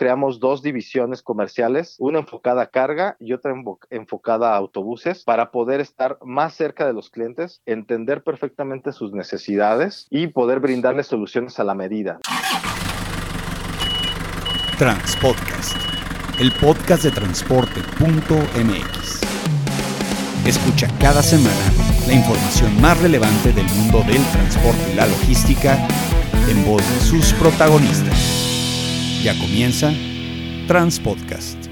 creamos 0.00 0.40
dos 0.40 0.62
divisiones 0.62 1.20
comerciales, 1.20 1.96
una 1.98 2.20
enfocada 2.20 2.62
a 2.62 2.66
carga 2.68 3.18
y 3.20 3.34
otra 3.34 3.52
enfocada 3.90 4.54
a 4.54 4.56
autobuses, 4.56 5.24
para 5.24 5.50
poder 5.50 5.82
estar 5.82 6.16
más 6.24 6.54
cerca 6.54 6.86
de 6.86 6.94
los 6.94 7.10
clientes, 7.10 7.60
entender 7.66 8.22
perfectamente 8.22 8.92
sus 8.92 9.12
necesidades 9.12 10.06
y 10.08 10.28
poder 10.28 10.60
brindarles 10.60 11.06
soluciones 11.06 11.60
a 11.60 11.64
la 11.64 11.74
medida. 11.74 12.18
Transpodcast, 14.78 15.76
el 16.40 16.50
podcast 16.52 17.04
de 17.04 17.10
transporte.mx. 17.10 19.20
Escucha 20.46 20.88
cada 20.98 21.22
semana 21.22 21.74
la 22.06 22.14
información 22.14 22.80
más 22.80 22.98
relevante 23.02 23.52
del 23.52 23.66
mundo 23.66 24.02
del 24.04 24.24
transporte 24.32 24.92
y 24.92 24.94
la 24.94 25.06
logística 25.06 25.76
en 26.48 26.64
voz 26.64 26.82
de 26.90 27.00
sus 27.00 27.34
protagonistas. 27.34 28.49
Ya 29.22 29.38
comienza 29.38 29.92
Transpodcast. 30.66 31.66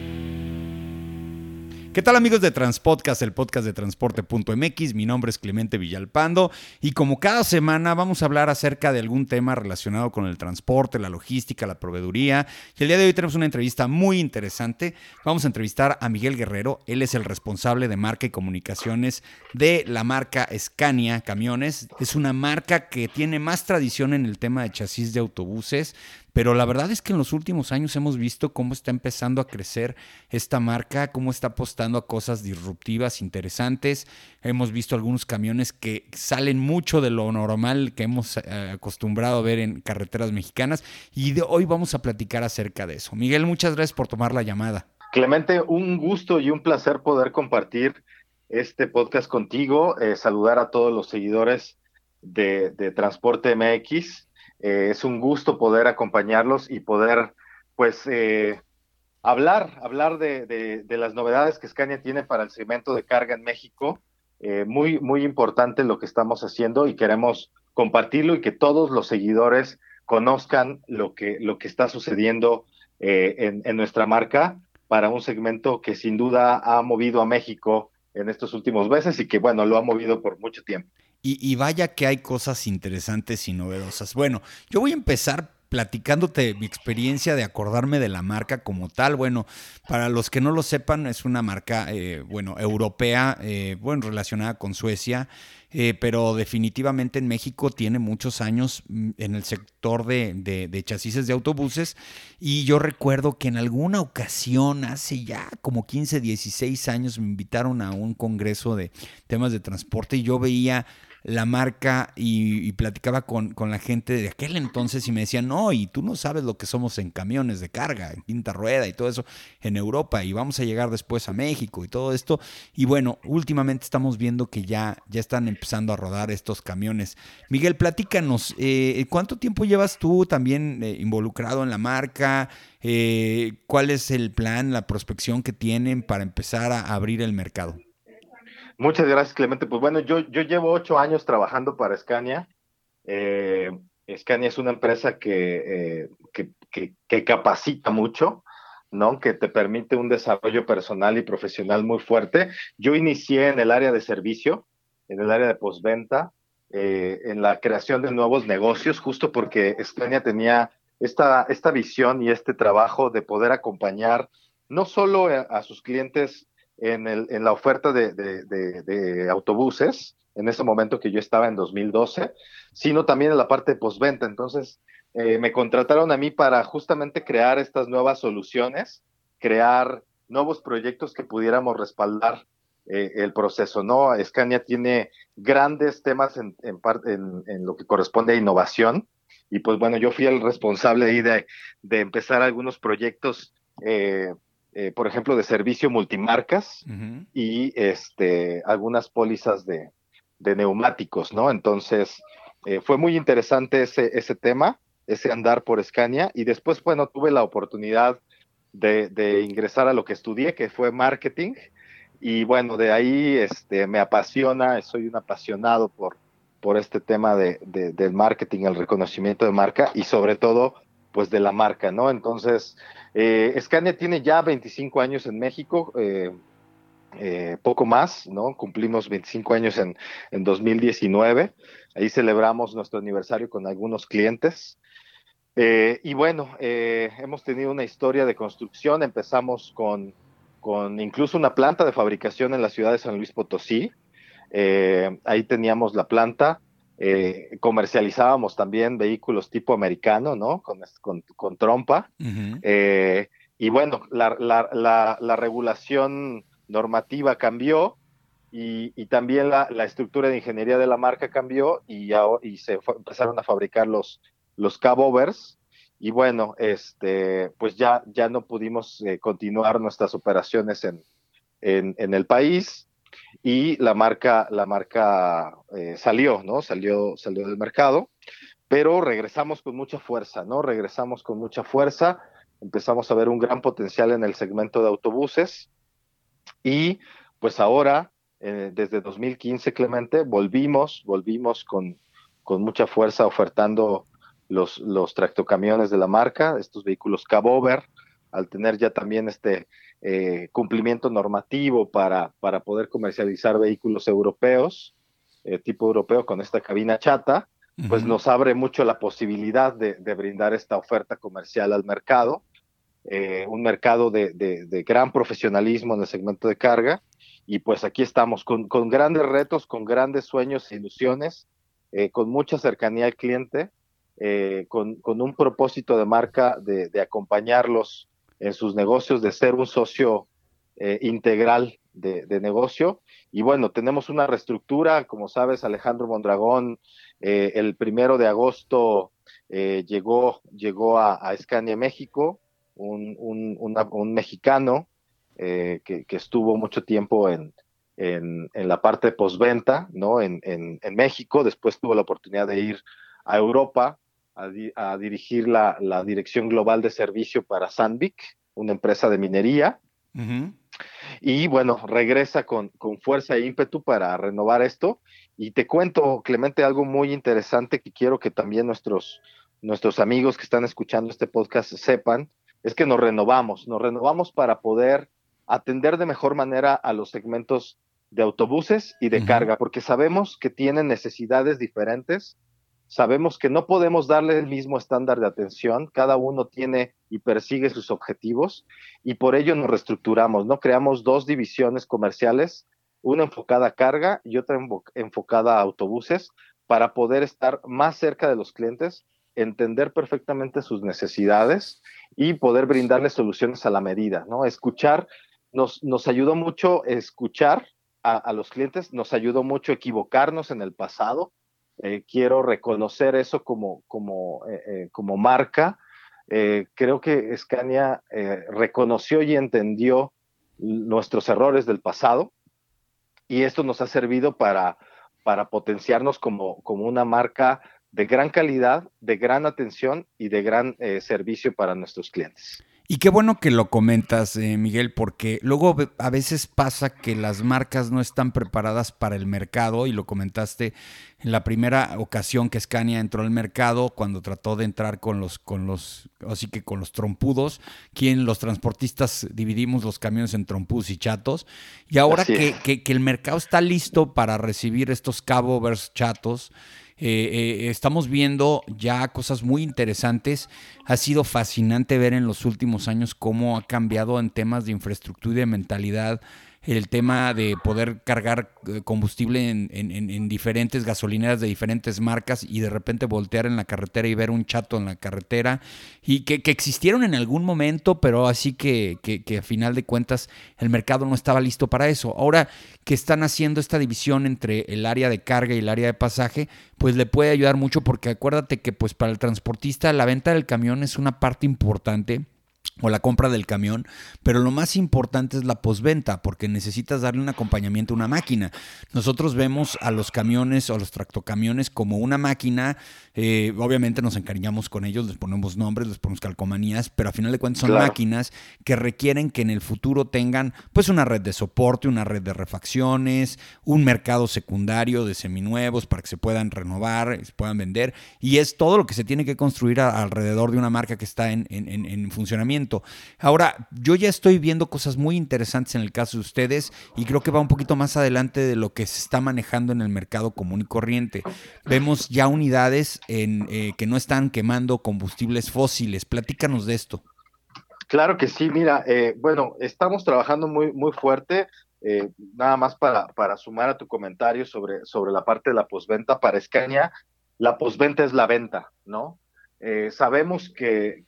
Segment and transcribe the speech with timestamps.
[1.94, 4.94] ¿Qué tal amigos de Transpodcast, el podcast de transporte.mx?
[4.94, 9.26] Mi nombre es Clemente Villalpando y como cada semana vamos a hablar acerca de algún
[9.26, 12.46] tema relacionado con el transporte, la logística, la proveeduría.
[12.78, 14.94] Y el día de hoy tenemos una entrevista muy interesante.
[15.24, 16.80] Vamos a entrevistar a Miguel Guerrero.
[16.86, 21.88] Él es el responsable de marca y comunicaciones de la marca Scania Camiones.
[21.98, 25.96] Es una marca que tiene más tradición en el tema de chasis de autobuses.
[26.32, 29.46] Pero la verdad es que en los últimos años hemos visto cómo está empezando a
[29.46, 29.96] crecer
[30.30, 34.06] esta marca, cómo está apostando a cosas disruptivas, interesantes.
[34.42, 39.42] Hemos visto algunos camiones que salen mucho de lo normal que hemos eh, acostumbrado a
[39.42, 40.84] ver en carreteras mexicanas
[41.14, 43.16] y de hoy vamos a platicar acerca de eso.
[43.16, 44.86] Miguel, muchas gracias por tomar la llamada.
[45.12, 48.04] Clemente, un gusto y un placer poder compartir
[48.48, 51.78] este podcast contigo, eh, saludar a todos los seguidores
[52.20, 54.27] de, de Transporte MX
[54.60, 57.34] eh, es un gusto poder acompañarlos y poder,
[57.76, 58.60] pues, eh,
[59.22, 63.42] hablar, hablar de, de, las novedades que Scania tiene para el segmento de carga en
[63.42, 64.00] México.
[64.40, 69.06] Eh, muy, muy importante lo que estamos haciendo y queremos compartirlo y que todos los
[69.06, 72.64] seguidores conozcan lo que, lo que está sucediendo
[73.00, 74.58] en, en nuestra marca
[74.88, 79.28] para un segmento que sin duda ha movido a México en estos últimos meses y
[79.28, 80.90] que, bueno, lo ha movido por mucho tiempo.
[81.20, 84.14] Y, vaya que hay cosas interesantes y novedosas.
[84.14, 89.16] Bueno, yo voy a empezar platicándote mi experiencia de acordarme de la marca como tal.
[89.16, 89.44] Bueno,
[89.86, 94.54] para los que no lo sepan, es una marca, eh, bueno, europea, eh, bueno, relacionada
[94.54, 95.28] con Suecia,
[95.70, 100.82] eh, pero definitivamente en México tiene muchos años mm, en el sector de, de, de
[100.84, 101.96] chasis de autobuses.
[102.40, 107.82] Y yo recuerdo que en alguna ocasión, hace ya como 15, 16 años, me invitaron
[107.82, 108.90] a un congreso de
[109.26, 110.86] temas de transporte y yo veía
[111.22, 115.72] la marca y, platicaba con, con, la gente de aquel entonces y me decían, no,
[115.72, 118.92] y tú no sabes lo que somos en camiones de carga, en quinta rueda y
[118.92, 119.24] todo eso
[119.60, 122.40] en Europa y vamos a llegar después a México y todo esto.
[122.74, 127.16] Y bueno, últimamente estamos viendo que ya, ya están empezando a rodar estos camiones.
[127.48, 132.48] Miguel, platícanos, eh, ¿cuánto tiempo llevas tú también eh, involucrado en la marca?
[132.80, 137.76] Eh, ¿Cuál es el plan, la prospección que tienen para empezar a abrir el mercado?
[138.80, 139.66] Muchas gracias, Clemente.
[139.66, 142.48] Pues bueno, yo, llevo ocho años trabajando para Scania.
[143.04, 143.72] Eh,
[144.16, 146.08] Scania es una empresa que, eh,
[147.08, 148.44] que, capacita mucho,
[148.92, 149.18] ¿no?
[149.18, 152.50] Que te permite un desarrollo personal y profesional muy fuerte.
[152.76, 154.68] Yo inicié en el área de servicio,
[155.08, 156.30] en el área de postventa,
[156.70, 162.54] eh, en la creación de nuevos negocios, justo porque Scania tenía esta visión y este
[162.54, 164.28] trabajo de poder acompañar
[164.68, 166.47] no solo a sus clientes
[166.78, 172.32] en, el, en la oferta de, autobuses, en ese momento que yo estaba en 2012,
[172.72, 174.26] sino también en la parte de postventa.
[174.26, 174.80] Entonces,
[175.14, 179.02] eh, me contrataron a mí para justamente crear estas nuevas soluciones,
[179.38, 182.46] crear nuevos proyectos que pudiéramos respaldar
[182.86, 184.12] eh, el proceso, ¿no?
[184.22, 186.54] Scania tiene grandes temas en,
[187.64, 189.08] lo que corresponde a innovación
[189.50, 191.46] y pues bueno, yo fui el responsable ahí de,
[191.82, 194.34] de empezar algunos proyectos eh,
[194.80, 196.84] eh, por ejemplo, de servicio multimarcas
[197.34, 199.90] y este, algunas pólizas de,
[200.38, 201.50] neumáticos, ¿no?
[201.50, 202.22] Entonces,
[202.64, 204.78] eh, fue muy interesante ese, ese tema,
[205.08, 208.20] ese andar por Scania, y después, bueno, tuve la oportunidad
[208.72, 211.54] de, ingresar a lo que estudié, que fue marketing,
[212.20, 216.16] y bueno, de ahí este, me apasiona, soy un apasionado por,
[216.60, 220.76] por este tema de, del marketing, el reconocimiento de marca, y sobre todo,
[221.10, 222.10] pues de la marca, ¿no?
[222.10, 222.76] Entonces,
[223.14, 226.30] eh, Scania tiene ya 25 años en México, eh,
[227.18, 228.54] eh, poco más, ¿no?
[228.56, 229.96] Cumplimos 25 años en,
[230.30, 231.52] en 2019.
[231.94, 234.78] Ahí celebramos nuestro aniversario con algunos clientes.
[235.56, 239.02] Eh, y bueno, hemos tenido una historia de construcción.
[239.02, 240.14] Empezamos con,
[240.60, 243.90] con incluso una planta de fabricación en la ciudad de San Luis Potosí.
[245.24, 246.60] ahí teníamos la planta.
[246.98, 250.62] Eh, comercializábamos también vehículos tipo americano, ¿no?
[250.62, 250.80] Con,
[251.36, 252.10] con, trompa.
[252.62, 257.96] eh, y bueno, la, la, la, regulación normativa cambió
[258.50, 262.12] y, y también la, estructura de ingeniería de la marca cambió y,
[262.42, 264.20] y se empezaron a fabricar los,
[264.56, 265.58] los cabovers
[266.00, 271.02] y bueno, este, pues ya, ya no pudimos eh, continuar nuestras operaciones en,
[271.60, 272.87] en, el país
[273.50, 276.60] y la marca, la marca eh, salió, ¿no?
[276.60, 278.10] Salió, salió del mercado,
[278.68, 280.60] pero regresamos con mucha fuerza, ¿no?
[280.60, 282.20] Regresamos con mucha fuerza,
[282.60, 285.70] empezamos a ver un gran potencial en el segmento de autobuses
[286.62, 286.98] y
[287.38, 291.96] pues ahora, eh, desde 2015, Clemente, volvimos, volvimos con,
[292.42, 294.04] con mucha fuerza ofertando
[294.50, 297.84] los, los tractocamiones de la marca, estos vehículos cabover,
[298.30, 299.68] al tener ya también este
[300.02, 304.94] eh, cumplimiento normativo para, para poder comercializar vehículos europeos,
[305.44, 307.48] eh, tipo europeo con esta cabina chata,
[307.88, 312.42] pues nos abre mucho la posibilidad de, brindar esta oferta comercial al mercado,
[313.04, 317.02] eh, un mercado de, de, gran profesionalismo en el segmento de carga,
[317.46, 321.46] y pues aquí estamos con, con grandes retos, con grandes sueños e ilusiones,
[322.10, 323.70] con mucha cercanía al cliente,
[324.20, 328.08] eh, con, un propósito de marca de, acompañarlos
[328.40, 330.26] en sus negocios, de ser un socio
[330.76, 333.00] eh, integral de, negocio.
[333.32, 336.78] Y bueno, tenemos una reestructura, como sabes, Alejandro Mondragón,
[337.20, 339.12] eh, el primero de agosto
[339.48, 342.38] llegó, llegó a, a Scania México,
[342.76, 344.86] un, un, mexicano
[345.36, 347.52] que, estuvo mucho tiempo en,
[347.98, 350.20] en, la parte postventa, ¿no?
[350.20, 352.84] En, en, México, después tuvo la oportunidad de ir
[353.24, 353.98] a Europa
[354.76, 358.14] a, dirigir la, dirección global de servicio para Sandvik,
[358.54, 359.80] una empresa de minería.
[361.20, 365.00] Y bueno, regresa con, fuerza e ímpetu para renovar esto.
[365.36, 369.20] Y te cuento, Clemente, algo muy interesante que quiero que también nuestros,
[369.60, 372.30] nuestros amigos que están escuchando este podcast sepan,
[372.62, 375.08] es que nos renovamos, nos renovamos para poder
[375.46, 377.78] atender de mejor manera a los segmentos
[378.10, 382.36] de autobuses y de carga, porque sabemos que tienen necesidades diferentes
[382.88, 387.68] Sabemos que no podemos darle el mismo estándar de atención, cada uno tiene y persigue
[387.68, 388.66] sus objetivos
[389.04, 390.58] y por ello nos reestructuramos, ¿no?
[390.58, 392.66] Creamos dos divisiones comerciales,
[393.02, 394.58] una enfocada a carga y otra
[394.94, 396.30] enfocada a autobuses
[396.66, 399.04] para poder estar más cerca de los clientes,
[399.34, 401.82] entender perfectamente sus necesidades
[402.16, 404.46] y poder brindarles soluciones a la medida, ¿no?
[404.46, 405.08] Escuchar,
[405.52, 407.68] nos, nos ayudó mucho escuchar
[408.02, 411.32] a, a los clientes, nos ayudó mucho equivocarnos en el pasado,
[411.82, 415.78] eh, quiero reconocer eso como, como, eh, eh, como marca.
[416.74, 418.02] creo que Scania
[418.50, 420.12] reconoció y entendió
[420.58, 422.32] nuestros errores del pasado
[423.28, 424.76] y esto nos ha servido para,
[425.24, 430.76] para potenciarnos como, como una marca de gran calidad, de gran atención y de gran
[431.00, 432.62] servicio para nuestros clientes.
[432.90, 437.42] Y qué bueno que lo comentas, eh, Miguel, porque luego a veces pasa que las
[437.42, 440.72] marcas no están preparadas para el mercado, y lo comentaste
[441.20, 445.38] en la primera ocasión que Scania entró al mercado, cuando trató de entrar con los,
[445.38, 447.60] con los, así que con los trompudos,
[447.92, 451.46] quien los transportistas dividimos los camiones en trompudos y chatos,
[451.90, 456.52] y ahora que, que, que, el mercado está listo para recibir estos cabovers chatos,
[457.00, 460.48] eh, eh, estamos viendo ya cosas muy interesantes.
[460.84, 465.34] Ha sido fascinante ver en los últimos años cómo ha cambiado en temas de infraestructura
[465.34, 466.20] y de mentalidad
[466.76, 472.68] el tema de poder cargar eh, combustible en, diferentes gasolineras de diferentes marcas y de
[472.68, 475.62] repente voltear en la carretera y ver un chato en la carretera
[476.02, 480.68] y que, existieron en algún momento, pero así que, que, a final de cuentas el
[480.68, 482.14] mercado no estaba listo para eso.
[482.18, 482.48] Ahora
[482.84, 486.48] que están haciendo esta división entre el área de carga y el área de pasaje,
[486.76, 490.44] pues le puede ayudar mucho porque acuérdate que pues para el transportista la venta del
[490.44, 492.26] camión es una parte importante
[492.80, 493.86] o la compra del camión,
[494.22, 498.52] pero lo más importante es la posventa, porque necesitas darle un acompañamiento a una máquina.
[498.92, 502.76] Nosotros vemos a los camiones o a los tractocamiones como una máquina,
[503.14, 507.32] eh, obviamente nos encariñamos con ellos, les ponemos nombres, les ponemos calcomanías, pero a final
[507.32, 508.32] de cuentas son máquinas
[508.64, 512.32] que requieren que en el futuro tengan pues una red de soporte, una red de
[512.32, 518.38] refacciones, un mercado secundario de seminuevos para que se puedan renovar, se puedan vender, y
[518.38, 521.46] es todo lo que se tiene que construir alrededor de una marca que está en,
[521.50, 522.57] en funcionamiento.
[523.18, 527.20] Ahora, yo ya estoy viendo cosas muy interesantes en el caso de ustedes y creo
[527.20, 530.32] que va un poquito más adelante de lo que se está manejando en el mercado
[530.32, 531.22] común y corriente.
[531.64, 536.04] Vemos ya unidades en, eh, que no están quemando combustibles fósiles.
[536.04, 537.02] Platícanos de esto.
[537.88, 541.46] Claro que sí, mira, eh, bueno, estamos trabajando muy, muy fuerte.
[541.80, 545.68] Eh, nada más para, para sumar a tu comentario sobre, sobre la parte de la
[545.68, 546.92] posventa para Escaña,
[547.38, 549.18] la posventa es la venta, ¿no?
[549.60, 551.04] Eh, sabemos que,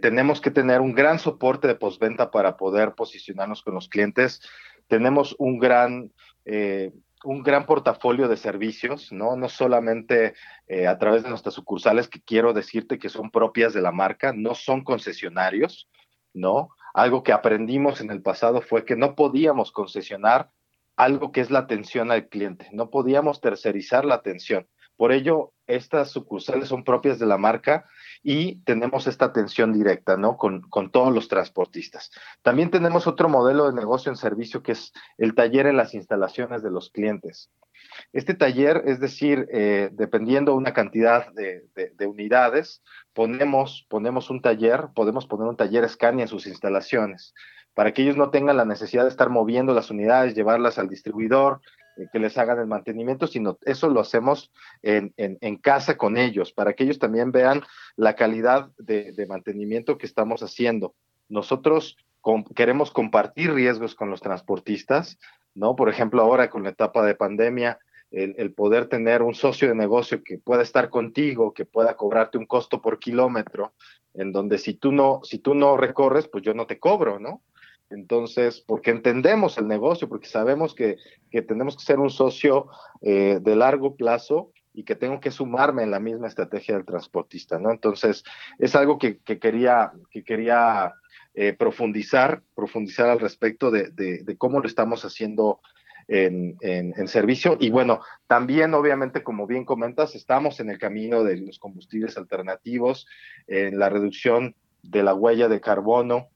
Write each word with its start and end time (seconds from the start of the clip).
tenemos 0.00 0.40
que 0.40 0.50
tener 0.50 0.80
un 0.80 0.92
gran 0.92 1.18
soporte 1.18 1.68
de 1.68 1.76
postventa 1.76 2.30
para 2.30 2.56
poder 2.56 2.94
posicionarnos 2.94 3.62
con 3.62 3.74
los 3.74 3.88
clientes. 3.88 4.40
Tenemos 4.88 5.36
un 5.38 5.58
gran, 5.58 6.12
eh, 6.44 6.92
un 7.24 7.42
gran 7.42 7.66
portafolio 7.66 8.28
de 8.28 8.36
servicios, 8.36 9.12
¿no? 9.12 9.36
No 9.36 9.48
solamente 9.48 10.34
eh, 10.66 10.86
a 10.86 10.98
través 10.98 11.22
de 11.22 11.28
nuestras 11.28 11.54
sucursales, 11.54 12.08
que 12.08 12.22
quiero 12.22 12.52
decirte 12.52 12.98
que 12.98 13.08
son 13.08 13.30
propias 13.30 13.72
de 13.72 13.82
la 13.82 13.92
marca, 13.92 14.32
no 14.32 14.54
son 14.54 14.82
concesionarios, 14.82 15.88
¿no? 16.34 16.70
Algo 16.94 17.22
que 17.22 17.32
aprendimos 17.32 18.00
en 18.00 18.10
el 18.10 18.22
pasado 18.22 18.60
fue 18.62 18.84
que 18.84 18.96
no 18.96 19.14
podíamos 19.14 19.70
concesionar 19.70 20.50
algo 20.96 21.30
que 21.30 21.40
es 21.40 21.50
la 21.50 21.60
atención 21.60 22.10
al 22.10 22.28
cliente, 22.28 22.68
no 22.72 22.90
podíamos 22.90 23.40
tercerizar 23.40 24.04
la 24.04 24.16
atención. 24.16 24.66
Por 24.98 25.12
ello, 25.12 25.52
estas 25.68 26.10
sucursales 26.10 26.68
son 26.68 26.82
propias 26.82 27.20
de 27.20 27.26
la 27.26 27.38
marca 27.38 27.86
y 28.20 28.56
tenemos 28.62 29.06
esta 29.06 29.26
atención 29.26 29.72
directa, 29.72 30.16
¿no? 30.16 30.36
Con, 30.36 30.68
todos 30.90 31.14
los 31.14 31.28
transportistas. 31.28 32.10
También 32.42 32.72
tenemos 32.72 33.06
otro 33.06 33.28
modelo 33.28 33.66
de 33.68 33.74
negocio 33.74 34.10
en 34.10 34.16
servicio 34.16 34.60
que 34.60 34.72
es 34.72 34.92
el 35.16 35.36
taller 35.36 35.66
en 35.66 35.76
las 35.76 35.94
instalaciones 35.94 36.64
de 36.64 36.72
los 36.72 36.90
clientes. 36.90 37.48
Este 38.12 38.34
taller, 38.34 38.82
es 38.86 38.98
decir, 38.98 39.46
eh, 39.52 39.90
dependiendo 39.92 40.56
una 40.56 40.72
cantidad 40.72 41.32
de, 41.32 41.64
de, 41.76 42.06
unidades, 42.08 42.82
ponemos, 43.12 43.86
ponemos 43.88 44.30
un 44.30 44.42
taller, 44.42 44.88
podemos 44.96 45.28
poner 45.28 45.46
un 45.46 45.56
taller 45.56 45.88
Scania 45.88 46.22
en 46.22 46.28
sus 46.28 46.48
instalaciones 46.48 47.34
para 47.72 47.92
que 47.92 48.02
ellos 48.02 48.16
no 48.16 48.30
tengan 48.30 48.56
la 48.56 48.64
necesidad 48.64 49.04
de 49.04 49.10
estar 49.10 49.30
moviendo 49.30 49.72
las 49.74 49.92
unidades, 49.92 50.34
llevarlas 50.34 50.80
al 50.80 50.88
distribuidor, 50.88 51.60
que 52.12 52.18
les 52.18 52.36
hagan 52.38 52.58
el 52.58 52.66
mantenimiento, 52.66 53.26
sino 53.26 53.58
eso 53.64 53.88
lo 53.88 54.00
hacemos 54.00 54.52
en, 54.82 55.56
casa 55.56 55.96
con 55.96 56.16
ellos, 56.16 56.52
para 56.52 56.74
que 56.74 56.84
ellos 56.84 56.98
también 56.98 57.32
vean 57.32 57.62
la 57.96 58.14
calidad 58.14 58.70
de, 58.78 59.26
mantenimiento 59.28 59.98
que 59.98 60.06
estamos 60.06 60.42
haciendo. 60.42 60.94
Nosotros 61.28 61.96
queremos 62.54 62.90
compartir 62.90 63.52
riesgos 63.52 63.94
con 63.94 64.10
los 64.10 64.20
transportistas, 64.20 65.18
¿no? 65.54 65.76
Por 65.76 65.88
ejemplo, 65.88 66.22
ahora 66.22 66.50
con 66.50 66.62
la 66.62 66.70
etapa 66.70 67.04
de 67.04 67.14
pandemia, 67.14 67.78
el, 68.10 68.52
poder 68.54 68.86
tener 68.88 69.22
un 69.22 69.34
socio 69.34 69.68
de 69.68 69.74
negocio 69.74 70.22
que 70.22 70.38
pueda 70.38 70.62
estar 70.62 70.88
contigo, 70.88 71.52
que 71.52 71.66
pueda 71.66 71.96
cobrarte 71.96 72.38
un 72.38 72.46
costo 72.46 72.80
por 72.80 72.98
kilómetro, 72.98 73.74
en 74.14 74.32
donde 74.32 74.58
si 74.58 74.74
tú 74.74 74.92
no, 74.92 75.20
si 75.24 75.38
tú 75.38 75.54
no 75.54 75.76
recorres, 75.76 76.28
pues 76.28 76.42
yo 76.42 76.54
no 76.54 76.66
te 76.66 76.78
cobro, 76.78 77.18
¿no? 77.18 77.42
Entonces, 77.90 78.60
porque 78.60 78.90
entendemos 78.90 79.56
el 79.58 79.66
negocio, 79.66 80.08
porque 80.08 80.28
sabemos 80.28 80.74
que, 80.74 80.98
tenemos 81.30 81.76
que 81.76 81.84
ser 81.84 81.98
un 81.98 82.10
socio 82.10 82.68
eh, 83.00 83.38
de 83.40 83.56
largo 83.56 83.96
plazo 83.96 84.52
y 84.74 84.84
que 84.84 84.94
tengo 84.94 85.20
que 85.20 85.30
sumarme 85.30 85.82
en 85.82 85.90
la 85.90 85.98
misma 85.98 86.28
estrategia 86.28 86.74
del 86.74 86.84
transportista, 86.84 87.58
¿no? 87.58 87.70
Entonces, 87.70 88.24
es 88.58 88.76
algo 88.76 88.98
que, 88.98 89.18
quería, 89.18 89.92
que 90.10 90.22
quería 90.22 90.94
eh, 91.34 91.54
profundizar, 91.54 92.42
profundizar 92.54 93.08
al 93.08 93.20
respecto 93.20 93.70
de, 93.70 94.36
cómo 94.36 94.60
lo 94.60 94.66
estamos 94.66 95.04
haciendo 95.04 95.60
en, 96.08 96.56
en, 96.60 97.08
servicio. 97.08 97.56
Y 97.58 97.70
bueno, 97.70 98.00
también, 98.26 98.74
obviamente, 98.74 99.22
como 99.22 99.46
bien 99.46 99.64
comentas, 99.64 100.14
estamos 100.14 100.60
en 100.60 100.70
el 100.70 100.78
camino 100.78 101.24
de 101.24 101.38
los 101.38 101.58
combustibles 101.58 102.16
alternativos, 102.18 103.06
en 103.46 103.78
la 103.78 103.88
reducción 103.88 104.54
de 104.82 105.02
la 105.02 105.14
huella 105.14 105.48
de 105.48 105.60
carbono, 105.60 106.28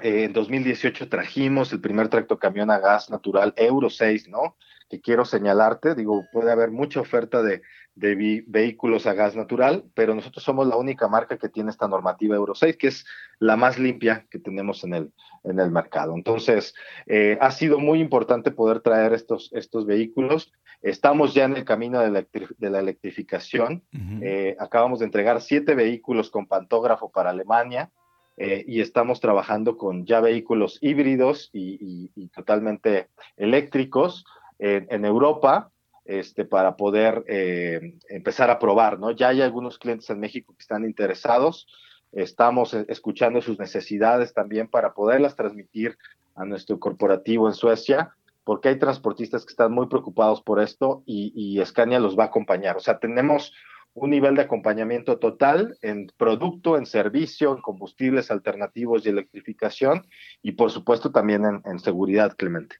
en 0.00 0.32
2018 0.32 1.08
trajimos 1.08 1.72
el 1.72 1.80
primer 1.80 2.08
tractocamión 2.08 2.70
a 2.70 2.78
gas 2.78 3.10
natural 3.10 3.54
Euro 3.56 3.90
6, 3.90 4.28
¿no? 4.28 4.56
Que 4.88 5.00
quiero 5.00 5.24
señalarte, 5.24 5.94
digo, 5.94 6.24
puede 6.32 6.50
haber 6.50 6.70
mucha 6.70 7.00
oferta 7.00 7.42
de, 7.42 7.62
vehículos 7.96 9.06
a 9.06 9.14
gas 9.14 9.36
natural, 9.36 9.84
pero 9.94 10.16
nosotros 10.16 10.42
somos 10.42 10.66
la 10.66 10.76
única 10.76 11.06
marca 11.06 11.38
que 11.38 11.48
tiene 11.48 11.70
esta 11.70 11.86
normativa 11.86 12.34
Euro 12.34 12.56
6, 12.56 12.76
que 12.76 12.88
es 12.88 13.06
la 13.38 13.56
más 13.56 13.78
limpia 13.78 14.26
que 14.30 14.40
tenemos 14.40 14.82
en 14.82 14.94
el, 14.94 15.12
en 15.44 15.60
el 15.60 15.70
mercado. 15.70 16.14
Entonces, 16.14 16.74
eh, 17.06 17.38
ha 17.40 17.52
sido 17.52 17.78
muy 17.78 18.00
importante 18.00 18.50
poder 18.50 18.80
traer 18.80 19.12
estos, 19.12 19.50
estos 19.52 19.86
vehículos. 19.86 20.52
Estamos 20.82 21.34
ya 21.34 21.44
en 21.44 21.56
el 21.56 21.64
camino 21.64 22.00
de 22.00 22.10
la, 22.10 22.26
de 22.58 22.70
la 22.70 22.80
electrificación. 22.80 23.84
Eh, 24.20 24.56
acabamos 24.58 24.98
de 24.98 25.04
entregar 25.04 25.40
siete 25.40 25.76
vehículos 25.76 26.30
con 26.30 26.46
pantógrafo 26.46 27.12
para 27.12 27.30
Alemania. 27.30 27.92
Eh, 28.36 28.64
y 28.66 28.80
estamos 28.80 29.20
trabajando 29.20 29.76
con 29.76 30.06
ya 30.06 30.20
vehículos 30.20 30.78
híbridos 30.80 31.50
y, 31.52 32.10
totalmente 32.34 33.08
eléctricos 33.36 34.24
en, 34.58 35.04
Europa 35.04 35.70
este, 36.04 36.44
para 36.44 36.76
poder 36.76 37.24
eh, 37.28 37.98
empezar 38.08 38.50
a 38.50 38.58
probar, 38.58 38.98
¿no? 38.98 39.12
Ya 39.12 39.28
hay 39.28 39.40
algunos 39.40 39.78
clientes 39.78 40.10
en 40.10 40.18
México 40.18 40.52
que 40.52 40.62
están 40.62 40.84
interesados, 40.84 41.68
estamos 42.10 42.74
e, 42.74 42.84
escuchando 42.88 43.40
sus 43.40 43.58
necesidades 43.58 44.34
también 44.34 44.68
para 44.68 44.94
poderlas 44.94 45.36
transmitir 45.36 45.96
a 46.34 46.44
nuestro 46.44 46.80
corporativo 46.80 47.46
en 47.46 47.54
Suecia, 47.54 48.16
porque 48.42 48.68
hay 48.68 48.78
transportistas 48.80 49.44
que 49.44 49.52
están 49.52 49.72
muy 49.72 49.86
preocupados 49.86 50.42
por 50.42 50.60
esto 50.60 51.04
y, 51.06 51.32
y 51.36 51.64
Scania 51.64 52.00
los 52.00 52.18
va 52.18 52.24
a 52.24 52.26
acompañar. 52.26 52.76
O 52.76 52.80
sea, 52.80 52.98
tenemos 52.98 53.52
un 53.94 54.10
nivel 54.10 54.34
de 54.34 54.42
acompañamiento 54.42 55.18
total 55.18 55.78
en 55.80 56.08
producto, 56.16 56.76
en 56.76 56.84
servicio, 56.84 57.54
en 57.54 57.62
combustibles 57.62 58.30
alternativos 58.30 59.06
y 59.06 59.08
electrificación 59.08 60.06
y 60.42 60.52
por 60.52 60.70
supuesto 60.70 61.12
también 61.12 61.62
en, 61.64 61.78
seguridad, 61.78 62.34
Clemente 62.36 62.76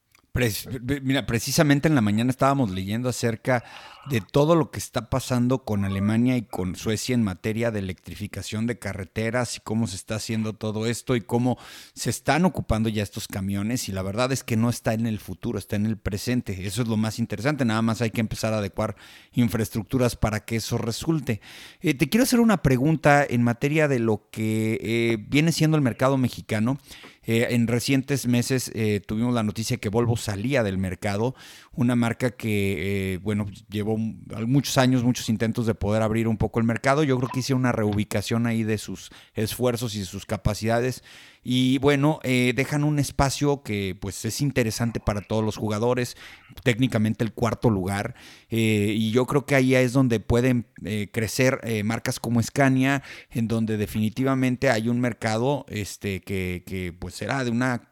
mira, 1.02 1.26
precisamente 1.26 1.86
en 1.86 1.94
la 1.94 2.00
mañana 2.00 2.30
estábamos 2.30 2.70
leyendo 2.70 3.08
acerca 3.08 3.62
de 4.10 4.20
todo 4.20 4.54
lo 4.54 4.70
que 4.70 4.78
está 4.78 5.08
pasando 5.08 5.64
con 5.64 5.84
Alemania 5.84 6.36
y 6.36 6.42
con 6.42 6.76
Suecia 6.76 7.14
en 7.14 7.22
materia 7.22 7.70
de 7.70 7.78
electrificación 7.78 8.66
de 8.66 8.78
carreteras 8.78 9.56
y 9.56 9.60
cómo 9.60 9.86
se 9.86 9.96
está 9.96 10.16
haciendo 10.16 10.52
todo 10.52 10.86
esto 10.86 11.16
y 11.16 11.20
cómo 11.20 11.56
se 11.94 12.10
están 12.10 12.44
ocupando 12.44 12.88
ya 12.88 13.02
estos 13.02 13.28
camiones 13.28 13.88
y 13.88 13.92
la 13.92 14.02
verdad 14.02 14.32
es 14.32 14.44
que 14.44 14.56
no 14.56 14.68
está 14.68 14.92
en 14.92 15.06
el 15.06 15.20
futuro, 15.20 15.58
está 15.58 15.76
en 15.76 15.86
el 15.86 15.96
presente. 15.96 16.66
Eso 16.66 16.82
es 16.82 16.88
lo 16.88 16.96
más 16.96 17.18
interesante, 17.18 17.64
nada 17.64 17.82
más 17.82 18.02
hay 18.02 18.10
que 18.10 18.20
empezar 18.20 18.52
a 18.52 18.58
adecuar 18.58 18.96
infraestructuras 19.32 20.16
para 20.16 20.44
que 20.44 20.56
eso 20.56 20.78
resulte. 20.78 21.40
Eh, 21.80 21.94
te 21.94 22.08
quiero 22.08 22.24
hacer 22.24 22.40
una 22.40 22.60
pregunta 22.60 23.24
en 23.28 23.42
materia 23.42 23.88
de 23.88 24.00
lo 24.00 24.28
que 24.30 24.78
eh, 24.82 25.16
viene 25.28 25.52
siendo 25.52 25.76
el 25.76 25.82
mercado 25.82 26.18
mexicano. 26.18 26.78
Eh, 27.26 27.48
en 27.50 27.66
recientes 27.66 28.26
meses 28.26 28.70
eh, 28.74 29.00
tuvimos 29.04 29.34
la 29.34 29.42
noticia 29.42 29.78
que 29.78 29.88
Volvo 29.88 30.16
salía 30.16 30.62
del 30.62 30.78
mercado, 30.78 31.34
una 31.72 31.96
marca 31.96 32.30
que, 32.30 33.14
eh, 33.14 33.18
bueno, 33.18 33.46
llevó 33.70 33.96
muchos 33.96 34.78
años, 34.78 35.04
muchos 35.04 35.28
intentos 35.28 35.66
de 35.66 35.74
poder 35.74 36.02
abrir 36.02 36.28
un 36.28 36.36
poco 36.36 36.60
el 36.60 36.66
mercado. 36.66 37.02
Yo 37.02 37.16
creo 37.16 37.28
que 37.32 37.40
hice 37.40 37.54
una 37.54 37.72
reubicación 37.72 38.46
ahí 38.46 38.62
de 38.62 38.78
sus 38.78 39.10
esfuerzos 39.34 39.94
y 39.94 40.00
de 40.00 40.04
sus 40.04 40.26
capacidades 40.26 41.02
y 41.44 41.76
bueno, 41.78 42.20
eh, 42.22 42.54
dejan 42.56 42.84
un 42.84 42.98
espacio 42.98 43.62
que 43.62 43.94
pues 44.00 44.24
es 44.24 44.40
interesante 44.40 44.98
para 44.98 45.20
todos 45.20 45.44
los 45.44 45.58
jugadores, 45.58 46.16
técnicamente 46.62 47.22
el 47.22 47.34
cuarto 47.34 47.68
lugar. 47.68 48.14
Eh, 48.48 48.94
y 48.96 49.10
yo 49.10 49.26
creo 49.26 49.44
que 49.44 49.54
ahí 49.54 49.74
es 49.74 49.92
donde 49.92 50.20
pueden 50.20 50.66
eh, 50.84 51.08
crecer 51.12 51.60
marcas 51.84 52.18
como 52.18 52.42
Scania, 52.42 53.02
en 53.30 53.46
donde 53.46 53.76
definitivamente 53.76 54.70
hay 54.70 54.88
un 54.88 55.00
mercado 55.00 55.66
este, 55.68 56.22
que 56.22 56.94
pues 56.98 57.14
será 57.14 57.44
de 57.44 57.50
una 57.50 57.90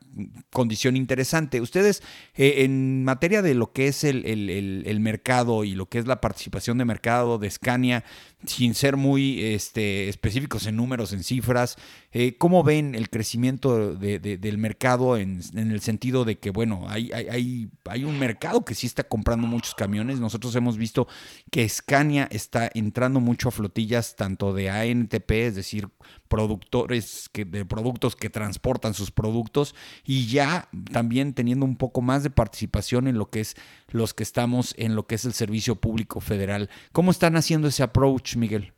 condición 0.51 0.97
interesante. 0.97 1.61
Ustedes, 1.61 2.03
eh, 2.35 2.65
en 2.65 3.05
materia 3.05 3.43
de 3.43 3.55
lo 3.55 3.73
que 3.73 3.89
es 3.89 4.05
el, 4.05 4.99
mercado 5.01 5.65
y 5.65 5.75
lo 5.75 5.87
que 5.87 5.99
es 5.99 6.07
la 6.07 6.21
participación 6.21 6.79
de 6.79 6.85
mercado 6.85 7.39
de 7.39 7.51
Scania, 7.51 8.05
sin 8.47 8.75
ser 8.75 8.97
muy 8.97 9.43
este, 9.43 10.09
específicos 10.09 10.67
en 10.67 10.77
números, 10.77 11.13
en 11.13 11.23
cifras, 11.23 11.77
eh, 12.13 12.37
¿cómo 12.37 12.63
ven 12.63 12.95
el 12.95 13.09
crecimiento 13.09 13.95
del 13.95 14.59
mercado 14.59 15.17
en, 15.17 15.41
el 15.55 15.81
sentido 15.81 16.25
de 16.25 16.39
que, 16.39 16.51
bueno, 16.51 16.87
hay, 16.89 17.11
hay, 17.13 17.71
hay, 17.85 18.05
un 18.05 18.19
mercado 18.19 18.65
que 18.65 18.75
sí 18.75 18.87
está 18.87 19.05
comprando 19.05 19.47
muchos 19.47 19.75
camiones? 19.75 20.21
Nosotros 20.21 20.55
hemos 20.57 20.77
visto 20.77 21.07
que 21.51 21.69
Scania 21.69 22.29
está 22.31 22.71
entrando 22.75 23.21
mucho 23.21 23.49
a 23.49 23.53
flotillas 23.53 24.17
tanto 24.17 24.53
de 24.53 24.71
ANTP, 24.71 25.31
es 25.31 25.55
decir, 25.55 25.89
productores 26.33 27.29
de 27.35 27.67
productos 27.67 28.17
que 28.17 28.31
transportan 28.31 28.95
sus 28.95 29.11
productos 29.11 29.75
y 30.03 30.33
ya 30.33 30.67
también 30.91 31.35
teniendo 31.35 31.67
un 31.67 31.77
poco 31.77 32.01
más 32.01 32.23
de 32.23 32.31
participación 32.31 33.07
en 33.07 33.19
lo 33.19 33.27
que 33.27 33.41
es 33.41 33.55
los 33.89 34.15
que 34.15 34.23
estamos 34.23 34.75
en 34.79 34.97
lo 34.97 35.07
que 35.07 35.17
es 35.17 35.27
el 35.27 35.35
servicio 35.35 35.75
público 35.77 36.21
federal. 36.21 36.71
¿Cómo 36.93 37.11
están 37.11 37.37
haciendo 37.37 37.69
ese 37.69 37.83
approach, 37.83 38.37
Miguel? 38.37 38.73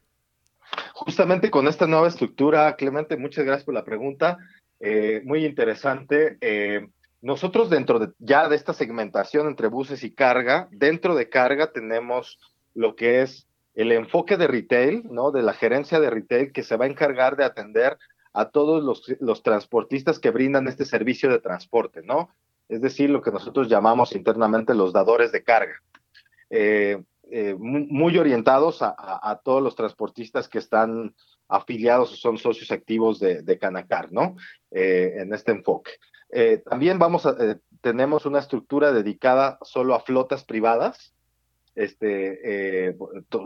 Justamente 0.94 1.48
con 1.48 1.68
esta 1.68 1.86
nueva 1.86 2.08
estructura, 2.08 2.74
Clemente, 2.74 3.16
muchas 3.16 3.44
gracias 3.44 3.64
por 3.64 3.74
la 3.74 3.84
pregunta. 3.84 4.36
Eh, 4.80 5.22
muy 5.24 5.46
interesante. 5.46 6.36
Eh, 6.40 6.88
nosotros 7.22 7.70
dentro 7.70 8.00
de 8.00 8.08
ya 8.18 8.48
de 8.48 8.56
esta 8.56 8.72
segmentación 8.72 9.46
entre 9.46 9.68
buses 9.68 10.02
y 10.02 10.12
carga, 10.12 10.66
dentro 10.72 11.14
de 11.14 11.28
carga 11.28 11.70
tenemos 11.70 12.36
lo 12.74 12.96
que 12.96 13.22
es 13.22 13.46
el 13.74 13.92
enfoque 13.92 14.36
de 14.36 14.46
retail, 14.46 15.04
¿no? 15.10 15.30
De 15.30 15.42
la 15.42 15.52
gerencia 15.52 16.00
de 16.00 16.10
retail 16.10 16.52
que 16.52 16.62
se 16.62 16.76
va 16.76 16.84
a 16.84 16.88
encargar 16.88 17.36
de 17.36 17.44
atender 17.44 17.98
a 18.32 18.50
todos 18.50 18.82
los, 19.20 19.42
transportistas 19.42 20.18
que 20.18 20.30
brindan 20.30 20.66
este 20.66 20.84
servicio 20.84 21.30
de 21.30 21.38
transporte, 21.38 22.02
¿no? 22.02 22.30
Es 22.68 22.80
decir, 22.80 23.10
lo 23.10 23.22
que 23.22 23.30
nosotros 23.30 23.68
llamamos 23.68 24.14
internamente 24.14 24.74
los 24.74 24.92
dadores 24.92 25.30
de 25.30 25.44
carga. 25.44 25.80
Eh, 26.50 27.00
eh, 27.30 27.54
muy, 27.58 28.18
orientados 28.18 28.80
a, 28.82 29.40
todos 29.44 29.62
los 29.62 29.74
transportistas 29.76 30.48
que 30.48 30.58
están 30.58 31.14
afiliados 31.48 32.12
o 32.12 32.16
son 32.16 32.38
socios 32.38 32.70
activos 32.70 33.20
de, 33.20 33.58
Canacar, 33.58 34.12
¿no? 34.12 34.36
Eh, 34.70 35.14
en 35.18 35.32
este 35.32 35.52
enfoque. 35.52 35.92
también 36.68 36.98
vamos 36.98 37.26
a, 37.26 37.36
tenemos 37.80 38.26
una 38.26 38.40
estructura 38.40 38.92
dedicada 38.92 39.58
solo 39.62 39.94
a 39.94 40.00
flotas 40.00 40.44
privadas, 40.44 41.13
este, 41.74 42.88
eh, 42.88 42.96